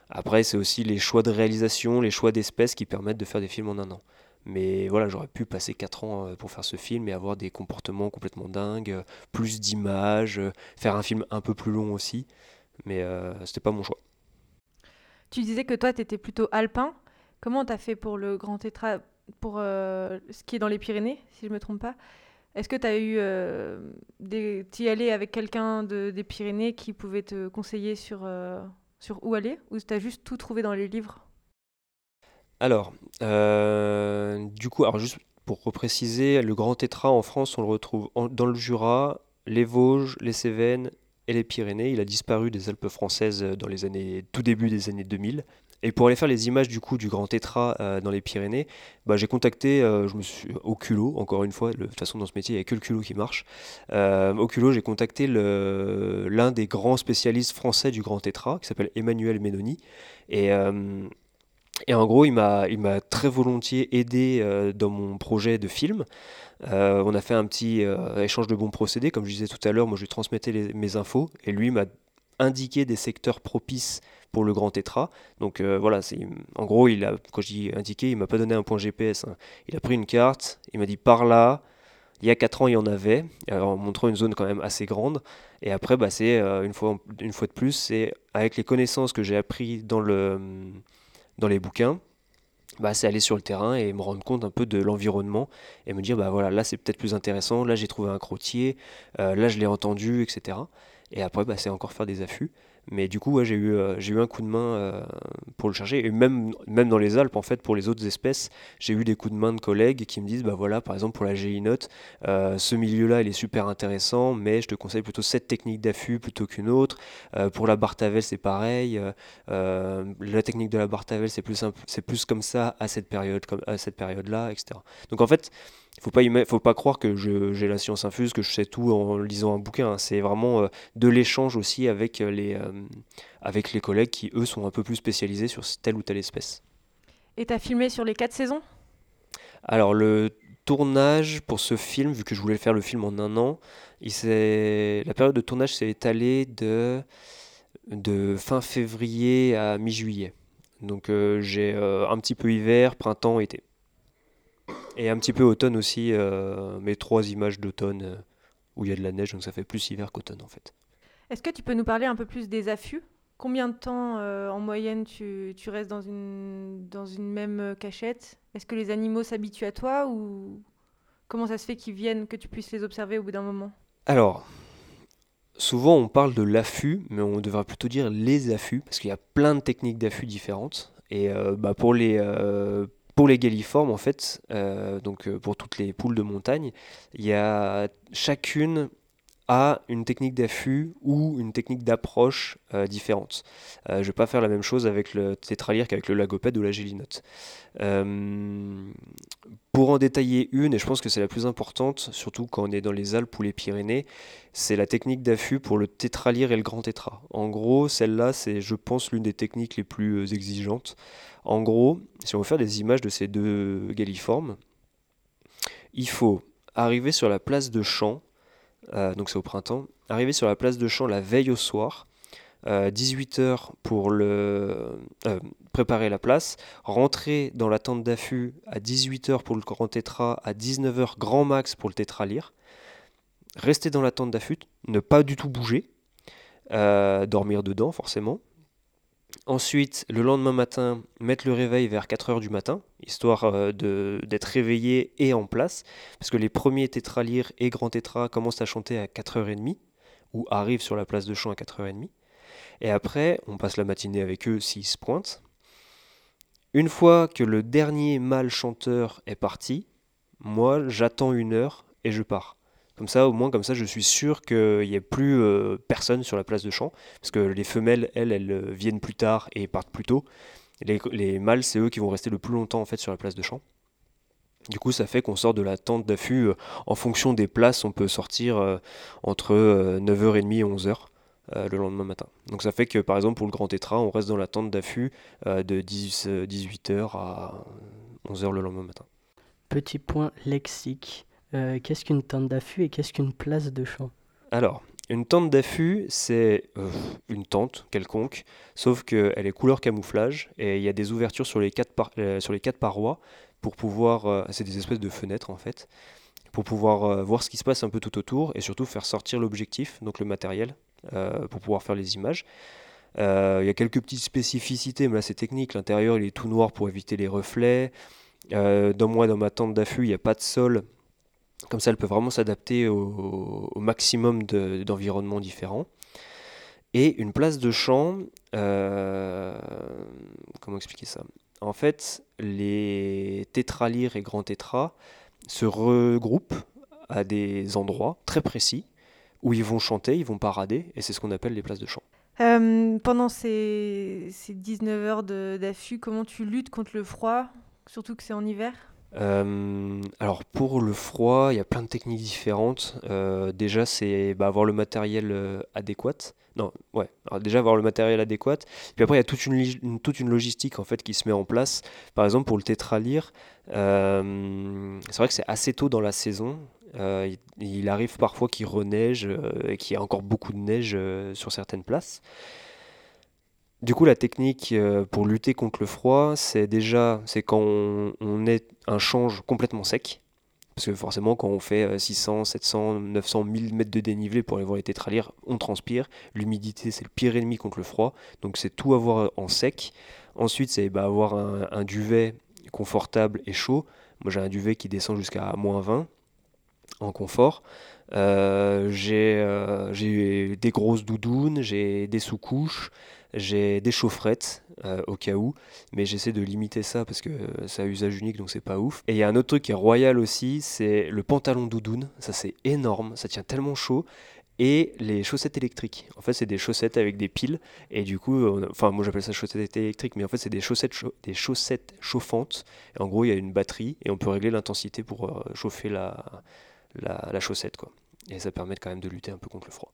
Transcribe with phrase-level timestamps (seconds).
[0.08, 3.48] Après, c'est aussi les choix de réalisation, les choix d'espèces qui permettent de faire des
[3.48, 4.02] films en un an.
[4.44, 7.50] Mais voilà, j'aurais pu passer 4 ans euh, pour faire ce film et avoir des
[7.50, 12.26] comportements complètement dingues, euh, plus d'images, euh, faire un film un peu plus long aussi.
[12.84, 13.98] Mais euh, c'était pas mon choix.
[15.30, 16.94] Tu disais que toi, tu étais plutôt alpin.
[17.40, 18.98] Comment tu as fait pour le grand tétra,
[19.40, 21.94] pour ce qui est dans les Pyrénées, si je me trompe pas?
[22.56, 23.20] Est-ce que tu eu
[24.18, 24.66] des.
[24.72, 28.26] Tu y allais avec quelqu'un de, des Pyrénées qui pouvait te conseiller sur
[28.98, 29.58] sur où aller?
[29.70, 31.26] Ou tu juste tout trouvé dans les livres?
[32.60, 32.92] Alors,
[33.22, 38.10] euh, du coup, alors juste pour repréciser, le grand tétra en France, on le retrouve
[38.30, 40.90] dans le Jura, les Vosges, les Cévennes
[41.28, 41.90] et les Pyrénées.
[41.90, 45.44] Il a disparu des Alpes françaises dans les années, tout début des années 2000.
[45.82, 48.66] Et pour aller faire les images du coup du Grand Tétra euh, dans les Pyrénées,
[49.04, 52.18] bah, j'ai contacté, euh, je me suis au culot, encore une fois, de toute façon
[52.18, 53.44] dans ce métier il n'y a que le culot qui marche.
[53.92, 58.90] Euh, au culot, j'ai contacté l'un des grands spécialistes français du Grand Tétra, qui s'appelle
[58.96, 59.78] Emmanuel Menoni.
[60.28, 60.48] Et,
[61.86, 66.04] et en gros, il m'a très volontiers aidé dans mon projet de film.
[66.62, 67.84] on a fait un petit
[68.16, 70.96] échange de bons procédés, comme je disais tout à l'heure, moi je lui transmettais mes
[70.96, 71.84] infos, et lui m'a
[72.38, 74.00] indiqué des secteurs propices
[74.32, 75.10] pour le grand tétra.
[75.40, 76.18] Donc euh, voilà, c'est
[76.56, 79.24] en gros, il a, quand je dis indiqué, il m'a pas donné un point GPS.
[79.24, 79.36] Hein.
[79.68, 81.62] Il a pris une carte, il m'a dit par là.
[82.22, 84.62] Il y a 4 ans, il y en avait, en montrant une zone quand même
[84.62, 85.22] assez grande.
[85.60, 89.12] Et après, bah, c'est euh, une, fois, une fois de plus, c'est avec les connaissances
[89.12, 90.40] que j'ai appris dans, le,
[91.36, 92.00] dans les bouquins,
[92.78, 95.48] bah, c'est aller sur le terrain et me rendre compte un peu de l'environnement
[95.86, 98.76] et me dire bah voilà là c'est peut-être plus intéressant, là j'ai trouvé un crottier,
[99.18, 100.58] euh, là je l'ai entendu, etc.
[101.12, 102.50] Et après bah, c'est encore faire des affûts.
[102.90, 105.04] Mais du coup, j'ai eu, euh, j'ai eu un coup de main euh,
[105.56, 106.06] pour le chercher.
[106.06, 109.52] Et même, dans les Alpes, pour les autres espèces, j'ai eu des coups de main
[109.52, 111.88] de collègues qui me disent, bah voilà, par exemple, pour la gélinote,
[112.28, 116.20] euh, ce milieu-là, il est super intéressant, mais je te conseille plutôt cette technique d'affût
[116.20, 116.98] plutôt qu'une autre.
[117.52, 119.00] pour la bartavel, c'est pareil.
[119.48, 124.80] la technique de la bartavel, c'est plus, comme ça à cette période-là, etc.
[125.10, 125.50] Donc en fait,
[126.02, 129.18] faut pas faut pas croire que j'ai la science infuse, que je sais tout en
[129.18, 129.92] lisant un bouquin.
[129.92, 129.98] Hein.
[129.98, 132.70] C'est vraiment euh, de l'échange aussi avec euh, les, euh,
[133.40, 136.62] avec les collègues qui, eux, sont un peu plus spécialisés sur telle ou telle espèce.
[137.36, 138.60] Et tu as filmé sur les quatre saisons?
[139.62, 140.30] Alors, le
[140.64, 143.58] tournage pour ce film, vu que je voulais faire le film en un an,
[144.00, 147.02] il la période de tournage s'est étalée de,
[147.90, 150.34] de fin février à mi-juillet.
[150.82, 153.62] Donc, j'ai un petit peu hiver, printemps, été.
[154.96, 158.16] Et un petit peu automne aussi, euh, mes trois images d'automne euh,
[158.76, 160.74] où il y a de la neige, donc ça fait plus hiver qu'automne en fait.
[161.28, 163.02] Est-ce que tu peux nous parler un peu plus des affûts?
[163.36, 168.38] Combien de temps euh, en moyenne tu, restes dans une, dans une même cachette?
[168.54, 170.62] Est-ce que les animaux s'habituent à toi ou
[171.28, 173.72] comment ça se fait qu'ils viennent, que tu puisses les observer au bout d'un moment?
[174.06, 174.46] Alors,
[175.58, 179.12] souvent on parle de l'affût, mais on devrait plutôt dire les affûts, parce qu'il y
[179.12, 180.94] a plein de techniques d'affût différentes.
[181.10, 181.28] Et
[181.58, 182.18] bah, pour, les,
[183.16, 186.70] pour les galliformes, en fait, euh, donc euh, pour toutes les poules de montagne,
[187.14, 188.90] il y a chacune
[189.48, 193.44] a une technique d'affût ou une technique d'approche euh, différente.
[193.88, 196.62] je ne vais pas faire la même chose avec le tétralyre qu'avec le lagopède ou
[196.62, 197.22] la gélinote.
[199.72, 202.72] pour en détailler une, et je pense que c'est la plus importante, surtout quand on
[202.72, 204.06] est dans les Alpes ou les Pyrénées,
[204.52, 207.22] c'est la technique d'affût pour le tétralyre et le grand tétra.
[207.30, 210.96] En gros, celle-là, c'est, je pense, l'une des techniques les plus exigeantes.
[211.44, 214.56] En gros, si on veut faire des images de ces deux galliformes,
[215.92, 216.42] il faut
[216.74, 218.22] arriver sur la place de champ,
[218.92, 222.06] euh, donc c'est au printemps, arriver sur la place de champ la veille au soir,
[222.64, 225.40] 18h euh, pour le, euh,
[225.72, 230.52] préparer la place, rentrer dans la tente d'affût à 18h pour le grand tétra, à
[230.52, 232.52] 19h grand max pour le tétralire,
[233.56, 235.90] rester dans la tente d'affût, ne pas du tout bouger,
[236.70, 238.40] dormir dedans forcément,
[239.44, 245.12] Ensuite, le lendemain matin, mettre le réveil vers 4h du matin, histoire euh, d'être réveillé
[245.18, 245.84] et en place,
[246.18, 249.76] parce que les premiers tétralyres et grands tétras commencent à chanter à 4h30,
[250.32, 252.08] ou arrivent sur la place de chant à 4h30.
[252.80, 255.42] Et après, on passe la matinée avec eux s'ils se pointent.
[256.74, 259.86] Une fois que le dernier mâle chanteur est parti,
[260.40, 262.56] moi, j'attends une heure et je pars.
[262.96, 266.22] Comme ça, au moins, comme ça, je suis sûr qu'il n'y a plus euh, personne
[266.22, 266.92] sur la place de champ.
[267.20, 270.24] Parce que les femelles, elles, elles euh, viennent plus tard et partent plus tôt.
[270.80, 273.18] Les, les mâles, c'est eux qui vont rester le plus longtemps en fait sur la
[273.18, 273.60] place de champ.
[274.70, 276.50] Du coup, ça fait qu'on sort de la tente d'affût.
[276.86, 278.80] en fonction des places, on peut sortir
[279.22, 279.54] entre
[280.00, 280.96] 9h30 et 11h.
[281.70, 282.26] le lendemain matin.
[282.48, 284.72] Donc ça fait que par exemple pour le grand tétra, on reste dans la tente
[284.72, 285.12] d'affût
[285.46, 287.64] de 18h à
[288.28, 289.04] 11h le lendemain matin.
[289.68, 291.26] Petit point lexique.
[291.82, 294.10] Qu'est-ce qu'une tente d'affût et qu'est-ce qu'une place de champ
[294.50, 296.90] Alors, une tente d'affût, c'est euh,
[297.28, 298.44] une tente quelconque,
[298.74, 302.40] sauf qu'elle est couleur camouflage et il y a des ouvertures sur les quatre, euh,
[302.40, 303.20] sur les quatre parois
[303.60, 304.26] pour pouvoir.
[304.26, 305.88] Euh, c'est des espèces de fenêtres en fait,
[306.50, 309.38] pour pouvoir voir ce qui se passe un peu tout autour et surtout faire sortir
[309.38, 310.74] l'objectif, donc le matériel,
[311.50, 312.44] pour pouvoir faire les images.
[313.18, 315.74] Il y a quelques petites spécificités, mais là c'est technique.
[315.74, 317.92] L'intérieur il est tout noir pour éviter les reflets.
[318.50, 320.82] dans moi, dans ma tente d'affût, il n'y a pas de sol
[321.68, 325.86] comme ça, elle peut vraiment s'adapter au, maximum d'environnements différents.
[326.94, 328.18] Et une place de champ,
[328.54, 329.58] euh,
[330.60, 331.22] comment expliquer ça?
[331.60, 334.94] En fait, les tétralyres et grands tétras
[335.46, 336.54] se regroupent
[337.08, 338.86] à des endroits très précis
[339.42, 341.86] où ils vont chanter, ils vont parader, et c'est ce qu'on appelle les places de
[341.86, 342.02] chant.
[342.40, 347.46] Euh, pendant ces, ces 19 heures d'affût, comment tu luttes contre le froid,
[347.86, 348.72] surtout que c'est en hiver?
[349.18, 353.00] Euh, alors pour le froid, il y a plein de techniques différentes.
[353.08, 356.34] Euh, déjà, c'est bah, avoir le matériel euh, adéquat.
[356.56, 357.08] Non, ouais.
[357.26, 358.58] Alors déjà avoir le matériel adéquat.
[358.94, 361.32] Puis après, il y a toute une, toute une logistique en fait qui se met
[361.32, 361.82] en place.
[362.14, 363.32] Par exemple, pour le tétralyre,
[363.68, 366.58] c'est vrai que c'est assez tôt dans la saison.
[367.58, 369.28] Il, arrive parfois qu'il reneige
[369.68, 370.96] et qu'il y a encore beaucoup de neige
[371.34, 372.22] sur certaines places.
[373.86, 378.46] Du coup, la technique euh, pour lutter contre le froid, c'est déjà c'est quand on,
[378.46, 380.22] est un change complètement sec.
[380.74, 384.66] Parce que forcément, quand on fait 600, 700, 900, 1000 mètres de dénivelé pour aller
[384.66, 386.08] voir les tétralyres, on transpire.
[386.34, 388.12] L'humidité, c'est le pire ennemi contre le froid.
[388.42, 389.92] Donc, c'est tout avoir en sec.
[390.34, 392.34] Ensuite, c'est bah, avoir un, duvet
[392.72, 393.86] confortable et chaud.
[394.24, 396.08] Moi, j'ai un duvet qui descend jusqu'à moins 20
[396.98, 397.62] en confort.
[398.12, 402.90] Euh, euh, j'ai des grosses doudounes, j'ai des sous-couches,
[403.36, 405.54] j'ai des chaufferettes euh, au cas où,
[405.92, 407.30] mais j'essaie de limiter ça parce que
[407.66, 409.02] ça a usage unique donc c'est pas ouf.
[409.06, 412.08] Et il y a un autre truc qui est royal aussi, c'est le pantalon doudoune.
[412.18, 414.04] Ça c'est énorme, ça tient tellement chaud.
[414.58, 416.08] Et les chaussettes électriques.
[416.16, 417.60] En fait, c'est des chaussettes avec des piles.
[417.90, 421.94] Et du coup, enfin, moi j'appelle ça chaussettes électriques, mais en fait, c'est des chaussettes,
[422.00, 422.64] chauffantes.
[422.98, 425.90] En gros, il y a une batterie et on peut régler l'intensité pour euh, chauffer
[425.90, 426.42] la,
[426.94, 427.76] la, la chaussette.
[427.76, 427.92] Quoi.
[428.30, 429.92] Et ça permet quand même de lutter un peu contre le froid.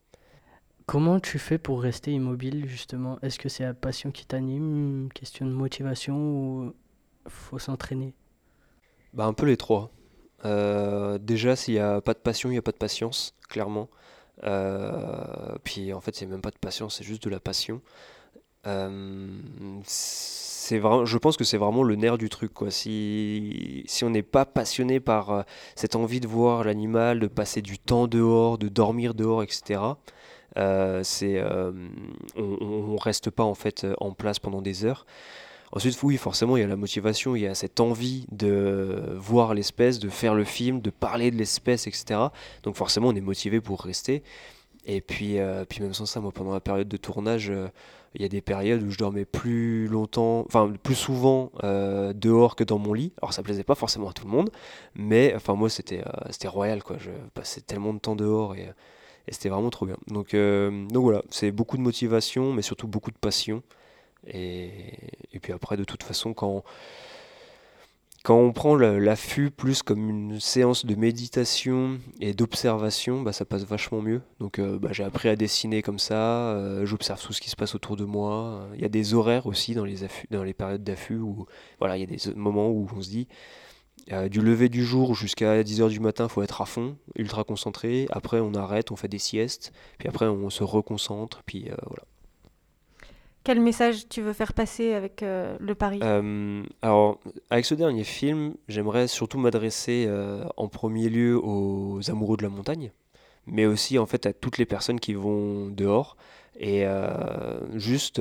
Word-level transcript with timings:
Comment 0.87 1.21
tu 1.21 1.39
fais 1.39 1.59
pour 1.59 1.81
rester 1.83 2.13
immobile 2.13 2.67
justement? 2.69 3.19
Est-ce 3.23 3.39
que 3.39 3.49
c'est 3.49 3.65
la 3.65 3.75
passion 3.75 4.11
qui 4.11 4.27
t'anime, 4.27 5.09
question 5.15 5.47
de 5.47 5.53
motivation 5.53 6.17
ou 6.17 6.75
faut 7.29 7.59
s'entraîner? 7.59 8.15
Bah, 9.13 9.27
Un 9.27 9.33
peu 9.33 9.47
les 9.47 9.57
trois. 9.57 9.91
Euh, 10.45 11.19
déjà, 11.19 11.55
s'il 11.57 11.75
n'y 11.75 11.81
a 11.81 12.01
pas 12.01 12.15
de 12.15 12.19
passion, 12.19 12.49
il 12.49 12.53
n'y 12.53 12.59
a 12.59 12.63
pas 12.63 12.73
de 12.73 12.77
patience, 12.77 13.35
clairement. 13.49 13.89
Euh, 14.45 15.57
puis 15.63 15.93
en 15.93 16.01
fait, 16.01 16.17
c'est 16.17 16.27
même 16.27 16.41
pas 16.41 16.51
de 16.51 16.59
patience, 16.59 16.97
c'est 16.97 17.05
juste 17.05 17.23
de 17.23 17.31
la 17.31 17.39
passion. 17.39 17.81
Euh, 18.67 19.29
c'est 19.85 20.79
vraiment, 20.79 21.05
je 21.05 21.19
pense 21.19 21.37
que 21.37 21.45
c'est 21.45 21.59
vraiment 21.59 21.85
le 21.85 21.95
nerf 21.95 22.19
du 22.19 22.29
truc. 22.29 22.53
Quoi. 22.53 22.71
Si, 22.71 23.85
si 23.87 24.05
on 24.05 24.11
n'est 24.11 24.23
pas 24.23 24.47
passionné 24.47 24.99
par 24.99 25.45
cette 25.77 25.95
envie 25.95 26.21
de 26.21 26.29
voir 26.29 26.65
l'animal, 26.65 27.21
de 27.21 27.27
passer 27.29 27.63
du 27.63 27.79
temps 27.79 28.09
dehors, 28.09 28.59
de 28.59 28.69
dormir 28.69 29.15
dehors, 29.15 29.43
etc., 29.43 29.81
c'est, 30.57 31.39
euh, 31.39 31.73
on, 32.37 32.93
ne 32.93 33.01
reste 33.01 33.31
pas 33.31 33.45
en 33.45 33.55
fait 33.55 33.87
en 33.99 34.13
place 34.13 34.39
pendant 34.39 34.63
des 34.63 34.85
heures. 34.85 35.07
Ensuite, 35.75 36.03
oui, 36.03 36.19
forcément, 36.19 36.59
il 36.59 36.61
y 36.61 36.65
a 36.65 36.67
la 36.67 36.77
motivation, 36.77 37.35
il 37.35 37.43
y 37.43 37.47
a 37.47 37.55
cette 37.55 37.81
envie 37.81 38.27
de 38.31 39.15
voir 39.17 39.55
l'espèce, 39.55 39.99
de 39.99 40.11
faire 40.11 40.35
le 40.35 40.45
film, 40.45 40.83
de 40.83 40.91
parler 40.91 41.31
de 41.31 41.37
l'espèce, 41.37 41.87
etc. 41.87 42.21
Donc 42.63 42.77
forcément, 42.77 43.09
on 43.09 43.15
est 43.15 43.23
motivé 43.23 43.61
pour 43.61 43.81
rester. 43.81 44.23
Et 44.85 45.01
puis, 45.01 45.39
euh, 45.39 45.65
puis 45.67 45.81
même 45.81 45.95
sans 45.95 46.05
ça, 46.05 46.21
moi, 46.21 46.31
pendant 46.33 46.53
la 46.53 46.61
période 46.61 46.89
de 46.89 46.97
tournage, 46.99 47.51
il 48.15 48.21
y 48.21 48.25
a 48.27 48.29
des 48.29 48.43
périodes 48.43 48.83
où 48.83 48.91
je 48.91 48.99
dormais 48.99 49.25
plus 49.25 49.87
longtemps, 49.87 50.45
enfin 50.47 50.71
plus 50.83 50.95
souvent 50.95 51.51
dehors 51.63 52.55
que 52.55 52.65
dans 52.65 52.79
mon 52.79 52.93
lit. 52.93 53.13
Alors 53.23 53.33
ça 53.33 53.43
plaisait 53.43 53.65
pas 53.65 53.75
forcément 53.75 54.11
à 54.11 54.13
tout 54.13 54.27
le 54.27 54.31
monde, 54.31 54.51
mais 54.95 55.33
enfin 55.35 55.55
moi 55.55 55.71
c'était 55.71 56.05
c'était 56.29 56.49
royal 56.49 56.83
quoi. 56.83 56.97
Je 56.99 57.11
passais 57.33 57.63
tellement 57.63 57.95
de 57.95 57.99
temps 57.99 58.17
dehors 58.17 58.55
et 58.55 58.69
et 59.29 59.33
c'était 59.33 59.49
vraiment 59.49 59.71
trop 59.71 59.87
bien. 59.87 59.97
Donc, 60.09 60.35
euh, 60.35 60.87
donc 60.89 61.03
voilà, 61.03 61.23
c'est 61.31 61.53
beaucoup 61.53 61.77
de 61.77 61.83
motivation, 61.83 62.53
mais 62.53 62.63
surtout 62.63 62.89
beaucoup 62.89 63.11
de 63.11 63.19
passion. 63.19 63.63
Et, 64.27 64.71
et 65.33 65.39
puis 65.41 65.53
après, 65.53 65.77
de 65.77 65.85
toute 65.85 66.03
façon, 66.03 66.33
quand, 66.35 66.65
quand 68.23 68.37
on 68.37 68.53
prend 68.53 68.77
l'affût 68.77 69.51
plus 69.51 69.83
comme 69.83 70.09
une 70.09 70.39
séance 70.39 70.87
de 70.87 70.95
méditation 70.95 71.99
et 72.21 72.35
d'observation, 72.35 73.21
bah, 73.23 73.33
ça 73.33 73.45
passe 73.45 73.65
vachement 73.65 74.01
mieux. 74.01 74.23
Donc 74.39 74.61
euh, 74.61 74.79
bah, 74.79 74.91
j'ai 74.93 75.03
appris 75.03 75.29
à 75.29 75.35
dessiner 75.35 75.83
comme 75.83 75.99
ça, 75.99 76.53
euh, 76.53 76.87
j'observe 76.87 77.21
tout 77.21 77.33
ce 77.33 77.41
qui 77.41 77.51
se 77.51 77.57
passe 77.57 77.75
autour 77.75 77.97
de 77.97 78.05
moi. 78.05 78.69
Il 78.75 78.81
y 78.81 78.85
a 78.85 78.89
des 78.89 79.15
horaires 79.15 79.47
aussi 79.47 79.75
dans 79.75 79.85
les, 79.85 79.97
dans 80.31 80.45
les 80.45 80.55
périodes 80.55 80.85
d'affût 80.85 81.17
où 81.19 81.47
voilà, 81.81 81.97
il 81.97 82.01
y 82.01 82.05
a 82.05 82.07
des 82.07 82.35
moments 82.37 82.71
où 82.71 82.89
on 82.97 83.03
se 83.03 83.11
dit 83.11 83.27
du 84.31 84.41
lever 84.41 84.69
du 84.69 84.85
jour 84.85 85.15
jusqu'à 85.15 85.63
10h 85.63 85.89
du 85.89 86.01
matin, 86.01 86.25
il 86.29 86.31
faut 86.31 86.43
être 86.43 86.61
à 86.61 86.67
fond, 86.67 86.97
ultra 87.17 87.45
concentré. 87.45 88.07
Après, 88.11 88.41
on 88.41 88.55
arrête, 88.55 88.91
on 88.91 88.97
fait 88.97 89.09
des 89.09 89.19
siestes. 89.19 89.73
Puis 89.99 90.09
après, 90.09 90.27
on 90.27 90.51
se 90.51 90.65
reconcentre. 90.65 91.43
Puis 91.45 91.71
euh, 91.71 91.75
voilà. 91.87 92.03
Quel 93.45 93.61
message 93.61 94.09
tu 94.09 94.23
veux 94.23 94.33
faire 94.33 94.53
passer 94.53 94.93
avec 94.93 95.23
euh, 95.23 95.57
le 95.59 95.75
pari? 95.75 95.99
Euh, 96.03 96.63
Alors, 96.81 97.19
avec 97.51 97.65
ce 97.65 97.75
dernier 97.75 98.05
film, 98.05 98.55
j'aimerais 98.69 99.09
surtout 99.09 99.39
m'adresser 99.39 100.09
en 100.57 100.69
premier 100.69 101.09
lieu 101.09 101.39
aux 101.43 101.99
amoureux 102.09 102.37
de 102.37 102.45
la 102.45 102.51
montagne, 102.51 102.93
mais 103.47 103.67
aussi 103.67 103.99
en 103.99 104.07
fait 104.07 104.27
à 104.27 104.33
toutes 104.33 104.59
les 104.59 104.67
personnes 104.67 105.01
qui 105.01 105.15
vont 105.15 105.69
dehors 105.69 106.17
et 106.61 106.85
juste 107.75 108.21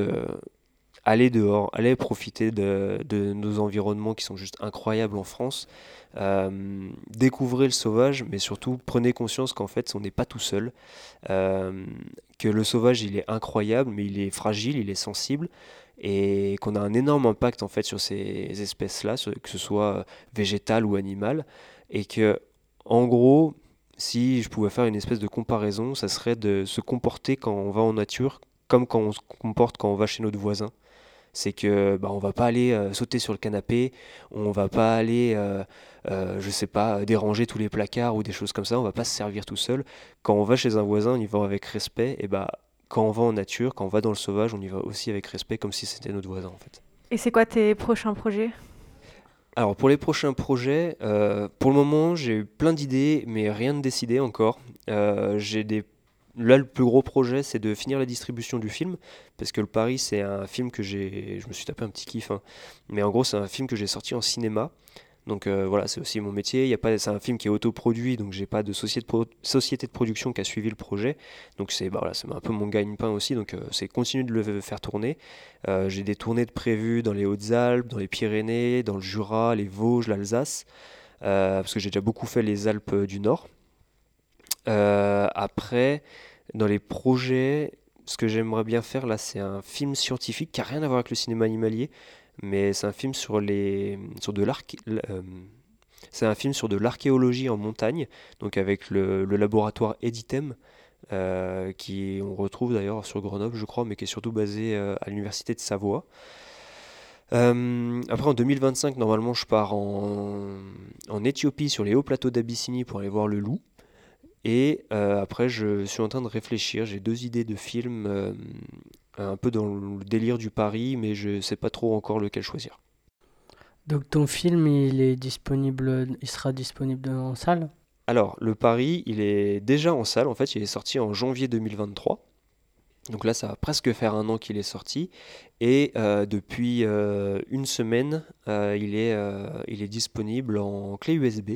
allez 1.03 1.29
dehors, 1.29 1.69
allez 1.73 1.95
profiter 1.95 2.51
de, 2.51 3.03
nos 3.33 3.59
environnements 3.59 4.13
qui 4.13 4.23
sont 4.23 4.35
juste 4.35 4.55
incroyables 4.59 5.17
en 5.17 5.23
France. 5.23 5.67
Euh, 6.17 6.89
découvrez 7.09 7.65
le 7.65 7.71
sauvage, 7.71 8.23
mais 8.29 8.37
surtout 8.37 8.79
prenez 8.85 9.13
conscience 9.13 9.53
qu'en 9.53 9.67
fait 9.67 9.93
on 9.95 9.99
n'est 9.99 10.11
pas 10.11 10.25
tout 10.25 10.39
seul, 10.39 10.71
euh, 11.29 11.85
que 12.37 12.47
le 12.47 12.63
sauvage 12.63 13.01
il 13.01 13.17
est 13.17 13.25
incroyable, 13.29 13.91
mais 13.91 14.05
il 14.05 14.19
est 14.19 14.31
fragile, 14.31 14.77
il 14.77 14.89
est 14.89 14.95
sensible, 14.95 15.49
et 15.99 16.55
qu'on 16.61 16.75
a 16.75 16.79
un 16.79 16.93
énorme 16.93 17.25
impact 17.25 17.63
en 17.63 17.67
fait 17.67 17.83
sur 17.83 17.99
ces 17.99 18.61
espèces-là, 18.61 19.15
que 19.41 19.49
ce 19.49 19.57
soit 19.57 20.05
végétal 20.33 20.85
ou 20.85 20.95
animal, 20.95 21.45
et 21.89 22.05
que 22.05 22.39
en 22.85 23.07
gros, 23.07 23.55
si 23.97 24.41
je 24.41 24.49
pouvais 24.49 24.69
faire 24.71 24.85
une 24.85 24.95
espèce 24.95 25.19
de 25.19 25.27
comparaison, 25.27 25.95
ça 25.95 26.07
serait 26.07 26.35
de 26.35 26.65
se 26.65 26.81
comporter 26.81 27.37
quand 27.37 27.53
on 27.53 27.71
va 27.71 27.81
en 27.81 27.93
nature 27.93 28.41
comme 28.67 28.87
quand 28.87 28.99
on 29.01 29.11
se 29.11 29.19
comporte 29.41 29.75
quand 29.77 29.91
on 29.91 29.95
va 29.95 30.07
chez 30.07 30.23
notre 30.23 30.39
voisin. 30.39 30.71
C'est 31.33 31.53
que 31.53 31.97
bah, 31.97 32.09
on 32.11 32.17
va 32.17 32.33
pas 32.33 32.45
aller 32.45 32.71
euh, 32.71 32.93
sauter 32.93 33.19
sur 33.19 33.33
le 33.33 33.37
canapé, 33.37 33.93
on 34.31 34.51
va 34.51 34.67
pas 34.67 34.95
aller, 34.95 35.33
euh, 35.35 35.63
euh, 36.09 36.39
je 36.39 36.49
sais 36.49 36.67
pas, 36.67 37.05
déranger 37.05 37.45
tous 37.45 37.57
les 37.57 37.69
placards 37.69 38.15
ou 38.15 38.23
des 38.23 38.31
choses 38.31 38.51
comme 38.51 38.65
ça. 38.65 38.79
On 38.79 38.83
va 38.83 38.91
pas 38.91 39.03
se 39.03 39.15
servir 39.15 39.45
tout 39.45 39.55
seul. 39.55 39.85
Quand 40.23 40.33
on 40.33 40.43
va 40.43 40.55
chez 40.55 40.75
un 40.75 40.81
voisin, 40.81 41.11
on 41.13 41.21
y 41.21 41.25
va 41.25 41.43
avec 41.43 41.65
respect. 41.65 42.17
Et 42.19 42.27
bah 42.27 42.49
quand 42.91 43.03
on 43.03 43.11
va 43.11 43.23
en 43.23 43.33
nature, 43.33 43.73
quand 43.73 43.85
on 43.85 43.89
va 43.89 44.01
dans 44.01 44.09
le 44.09 44.15
sauvage, 44.15 44.53
on 44.53 44.59
y 44.59 44.67
va 44.67 44.79
aussi 44.79 45.09
avec 45.09 45.25
respect, 45.27 45.57
comme 45.57 45.71
si 45.71 45.85
c'était 45.85 46.11
notre 46.11 46.27
voisin 46.27 46.49
en 46.49 46.57
fait. 46.57 46.81
Et 47.09 47.17
c'est 47.17 47.31
quoi 47.31 47.45
tes 47.45 47.73
prochains 47.73 48.13
projets? 48.13 48.51
Alors 49.55 49.75
pour 49.75 49.89
les 49.89 49.97
prochains 49.97 50.33
projets, 50.33 50.95
euh, 51.01 51.49
pour 51.59 51.71
le 51.71 51.77
moment 51.77 52.15
j'ai 52.15 52.37
eu 52.37 52.45
plein 52.45 52.71
d'idées, 52.71 53.25
mais 53.27 53.51
rien 53.51 53.73
de 53.73 53.81
décidé 53.81 54.19
encore. 54.19 54.59
Euh, 54.89 55.37
j'ai 55.37 55.63
des 55.63 55.83
Là, 56.37 56.57
le 56.57 56.65
plus 56.65 56.85
gros 56.85 57.01
projet, 57.01 57.43
c'est 57.43 57.59
de 57.59 57.75
finir 57.75 57.99
la 57.99 58.05
distribution 58.05 58.57
du 58.57 58.69
film, 58.69 58.97
parce 59.37 59.51
que 59.51 59.61
Le 59.61 59.67
Paris, 59.67 59.97
c'est 59.97 60.21
un 60.21 60.47
film 60.47 60.71
que 60.71 60.81
j'ai. 60.81 61.39
Je 61.39 61.47
me 61.47 61.53
suis 61.53 61.65
tapé 61.65 61.83
un 61.83 61.89
petit 61.89 62.05
kiff, 62.05 62.31
hein. 62.31 62.41
mais 62.89 63.03
en 63.03 63.09
gros, 63.09 63.23
c'est 63.23 63.37
un 63.37 63.47
film 63.47 63.67
que 63.67 63.75
j'ai 63.75 63.87
sorti 63.87 64.15
en 64.15 64.21
cinéma. 64.21 64.71
Donc 65.27 65.45
euh, 65.45 65.67
voilà, 65.67 65.87
c'est 65.87 66.01
aussi 66.01 66.19
mon 66.19 66.31
métier. 66.31 66.65
Il 66.65 66.69
y 66.69 66.73
a 66.73 66.77
pas, 66.77 66.97
c'est 66.97 67.09
un 67.09 67.19
film 67.19 67.37
qui 67.37 67.47
est 67.47 67.51
autoproduit, 67.51 68.17
donc 68.17 68.33
j'ai 68.33 68.47
pas 68.47 68.63
de 68.63 68.73
société 68.73 69.05
de, 69.87 69.91
production 69.91 70.33
qui 70.33 70.41
a 70.41 70.43
suivi 70.43 70.69
le 70.69 70.75
projet. 70.75 71.17
Donc 71.57 71.71
c'est 71.71 71.89
bah, 71.89 71.99
voilà, 71.99 72.13
c'est 72.13 72.31
un 72.31 72.39
peu 72.39 72.51
mon 72.51 72.67
gagne-pain 72.67 73.09
aussi. 73.09 73.35
Donc 73.35 73.53
euh, 73.53 73.59
c'est 73.71 73.87
continuer 73.87 74.23
de 74.23 74.33
le 74.33 74.61
faire 74.61 74.81
tourner. 74.81 75.17
Euh, 75.67 75.89
j'ai 75.89 76.03
des 76.03 76.15
tournées 76.15 76.45
de 76.45 76.51
prévues 76.51 77.03
dans 77.03 77.13
les 77.13 77.25
Hautes-Alpes, 77.25 77.87
dans 77.87 77.97
les 77.97 78.07
Pyrénées, 78.07 78.83
dans 78.83 78.95
le 78.95 79.01
Jura, 79.01 79.55
les 79.55 79.67
Vosges, 79.67 80.07
l'Alsace, 80.07 80.65
parce 81.19 81.73
que 81.73 81.79
j'ai 81.79 81.89
déjà 81.89 82.01
beaucoup 82.01 82.25
fait 82.25 82.41
les 82.41 82.67
Alpes 82.67 82.95
du 83.05 83.19
Nord. 83.19 83.47
Euh, 84.67 85.27
après, 85.33 86.03
dans 86.53 86.67
les 86.67 86.79
projets, 86.79 87.73
ce 88.05 88.17
que 88.17 88.27
j'aimerais 88.27 88.63
bien 88.63 88.81
faire 88.81 89.05
là, 89.05 89.17
c'est 89.17 89.39
un 89.39 89.61
film 89.61 89.95
scientifique 89.95 90.51
qui 90.51 90.61
a 90.61 90.63
rien 90.63 90.83
à 90.83 90.87
voir 90.87 90.99
avec 90.99 91.09
le 91.09 91.15
cinéma 91.15 91.45
animalier, 91.45 91.89
mais 92.41 92.73
c'est 92.73 92.87
un 92.87 92.91
film 92.91 93.13
sur 93.13 93.39
les 93.39 93.99
sur 94.21 94.33
de 94.33 94.43
l'arc. 94.43 94.75
euh, 94.89 95.21
c'est 96.11 96.25
un 96.25 96.35
film 96.35 96.53
sur 96.53 96.67
de 96.67 96.77
l'archéologie 96.77 97.49
en 97.49 97.57
montagne, 97.57 98.07
donc 98.39 98.57
avec 98.57 98.89
le, 98.89 99.23
laboratoire 99.25 99.95
Editem, 100.01 100.55
euh, 101.13 101.71
qui 101.73 102.19
on 102.23 102.35
retrouve 102.35 102.73
d'ailleurs 102.73 103.05
sur 103.05 103.21
Grenoble, 103.21 103.55
je 103.55 103.65
crois, 103.65 103.85
mais 103.85 103.95
qui 103.95 104.05
est 104.05 104.07
surtout 104.07 104.31
basé 104.31 104.75
à 104.75 105.09
l'université 105.09 105.53
de 105.53 105.59
Savoie. 105.59 106.05
Après, 107.31 108.27
en 108.27 108.33
2025, 108.33 108.97
normalement, 108.97 109.33
je 109.33 109.45
pars 109.45 109.73
en, 109.73 110.57
en 111.09 111.23
Éthiopie 111.23 111.69
sur 111.69 111.83
les 111.83 111.95
hauts 111.95 112.03
plateaux 112.03 112.29
d'Abyssinie 112.29 112.83
pour 112.83 112.99
aller 112.99 113.09
voir 113.09 113.27
le 113.27 113.39
loup. 113.39 113.61
Et 114.43 114.85
euh, 114.91 115.21
après, 115.21 115.49
je 115.49 115.85
suis 115.85 116.01
en 116.01 116.09
train 116.09 116.21
de 116.21 116.27
réfléchir. 116.27 116.85
J'ai 116.85 116.99
deux 116.99 117.25
idées 117.25 117.43
de 117.43 117.55
films, 117.55 118.05
euh, 118.07 118.33
un 119.17 119.37
peu 119.37 119.51
dans 119.51 119.75
le 119.75 120.03
délire 120.03 120.37
du 120.37 120.49
Paris, 120.49 120.97
mais 120.97 121.13
je 121.13 121.41
sais 121.41 121.55
pas 121.55 121.69
trop 121.69 121.95
encore 121.95 122.19
lequel 122.19 122.43
choisir. 122.43 122.79
Donc 123.87 124.09
ton 124.09 124.27
film, 124.27 124.67
il 124.67 125.01
est 125.01 125.15
disponible, 125.15 126.07
il 126.21 126.29
sera 126.29 126.53
disponible 126.53 127.09
en 127.09 127.35
salle? 127.35 127.69
Alors, 128.07 128.35
le 128.41 128.55
Paris, 128.55 129.03
il 129.05 129.19
est 129.21 129.59
déjà 129.59 129.93
en 129.93 130.03
salle. 130.03 130.27
En 130.27 130.35
fait, 130.35 130.55
il 130.55 130.61
est 130.61 130.67
sorti 130.67 130.99
en 130.99 131.13
janvier 131.13 131.47
2023. 131.47 132.25
Donc 133.09 133.25
là, 133.25 133.33
ça 133.33 133.47
va 133.47 133.55
presque 133.55 133.91
faire 133.93 134.13
un 134.13 134.29
an 134.29 134.37
qu'il 134.37 134.57
est 134.57 134.63
sorti. 134.63 135.09
Et 135.59 135.91
euh, 135.95 136.25
depuis 136.25 136.83
euh, 136.83 137.39
une 137.49 137.65
semaine, 137.65 138.23
euh, 138.47 138.77
il 138.79 138.95
est, 138.95 139.15
il 139.67 139.81
est 139.81 139.87
disponible 139.87 140.57
en 140.57 140.97
clé 140.97 141.13
USB. 141.13 141.51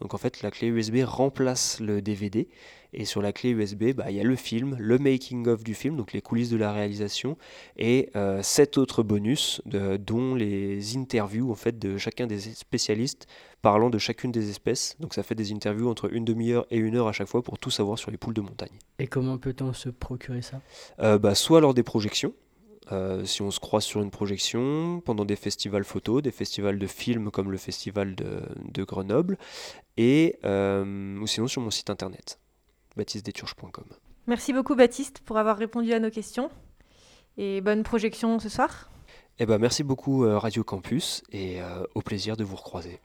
Donc 0.00 0.14
en 0.14 0.18
fait, 0.18 0.42
la 0.42 0.50
clé 0.50 0.68
USB 0.68 0.98
remplace 1.04 1.80
le 1.80 2.00
DVD. 2.02 2.48
Et 2.92 3.04
sur 3.04 3.22
la 3.22 3.32
clé 3.32 3.50
USB, 3.50 3.92
bah, 3.94 4.10
il 4.10 4.16
y 4.16 4.20
a 4.20 4.24
le 4.24 4.34
film, 4.34 4.76
le 4.80 4.98
making-of 4.98 5.62
du 5.62 5.74
film, 5.74 5.96
donc 5.96 6.12
les 6.12 6.20
coulisses 6.20 6.50
de 6.50 6.56
la 6.56 6.72
réalisation, 6.72 7.36
et 7.76 8.10
euh, 8.16 8.42
sept 8.42 8.78
autres 8.78 9.04
bonus, 9.04 9.62
de- 9.64 9.96
dont 9.96 10.34
les 10.34 10.96
interviews 10.96 11.52
en 11.52 11.54
fait, 11.54 11.78
de 11.78 11.98
chacun 11.98 12.26
des 12.26 12.40
spécialistes 12.40 13.28
parlant 13.62 13.90
de 13.90 13.98
chacune 13.98 14.32
des 14.32 14.50
espèces. 14.50 14.96
Donc 14.98 15.14
ça 15.14 15.22
fait 15.22 15.36
des 15.36 15.52
interviews 15.52 15.88
entre 15.88 16.12
une 16.12 16.24
demi-heure 16.24 16.66
et 16.70 16.78
une 16.78 16.96
heure 16.96 17.06
à 17.06 17.12
chaque 17.12 17.28
fois 17.28 17.42
pour 17.42 17.58
tout 17.58 17.70
savoir 17.70 17.96
sur 17.96 18.10
les 18.10 18.16
poules 18.16 18.34
de 18.34 18.40
montagne. 18.40 18.76
Et 18.98 19.06
comment 19.06 19.38
peut-on 19.38 19.72
se 19.72 19.88
procurer 19.88 20.42
ça? 20.42 20.60
Euh, 20.98 21.16
bah, 21.18 21.36
soit 21.36 21.60
lors 21.60 21.74
des 21.74 21.84
projections, 21.84 22.32
euh, 22.92 23.24
si 23.24 23.42
on 23.42 23.50
se 23.50 23.60
croise 23.60 23.84
sur 23.84 24.02
une 24.02 24.10
projection, 24.10 25.00
pendant 25.04 25.24
des 25.24 25.36
festivals 25.36 25.84
photos, 25.84 26.22
des 26.22 26.30
festivals 26.30 26.78
de 26.78 26.86
films 26.86 27.30
comme 27.30 27.50
le 27.50 27.58
festival 27.58 28.14
de, 28.14 28.42
de 28.64 28.84
Grenoble, 28.84 29.38
et 29.96 30.38
euh, 30.44 31.18
ou 31.18 31.26
sinon 31.26 31.46
sur 31.46 31.62
mon 31.62 31.70
site 31.70 31.90
internet, 31.90 32.38
baptistedesturges.com. 32.96 33.84
Merci 34.26 34.52
beaucoup 34.52 34.74
Baptiste 34.74 35.20
pour 35.20 35.38
avoir 35.38 35.56
répondu 35.56 35.92
à 35.92 36.00
nos 36.00 36.10
questions. 36.10 36.50
Et 37.36 37.60
bonne 37.60 37.82
projection 37.82 38.38
ce 38.38 38.48
soir. 38.48 38.90
Eh 39.38 39.46
ben, 39.46 39.58
merci 39.58 39.82
beaucoup 39.82 40.24
euh, 40.24 40.38
Radio 40.38 40.64
Campus, 40.64 41.22
et 41.32 41.60
au 41.94 42.02
plaisir 42.02 42.36
de 42.36 42.44
vous 42.44 42.56
recroiser. 42.56 43.00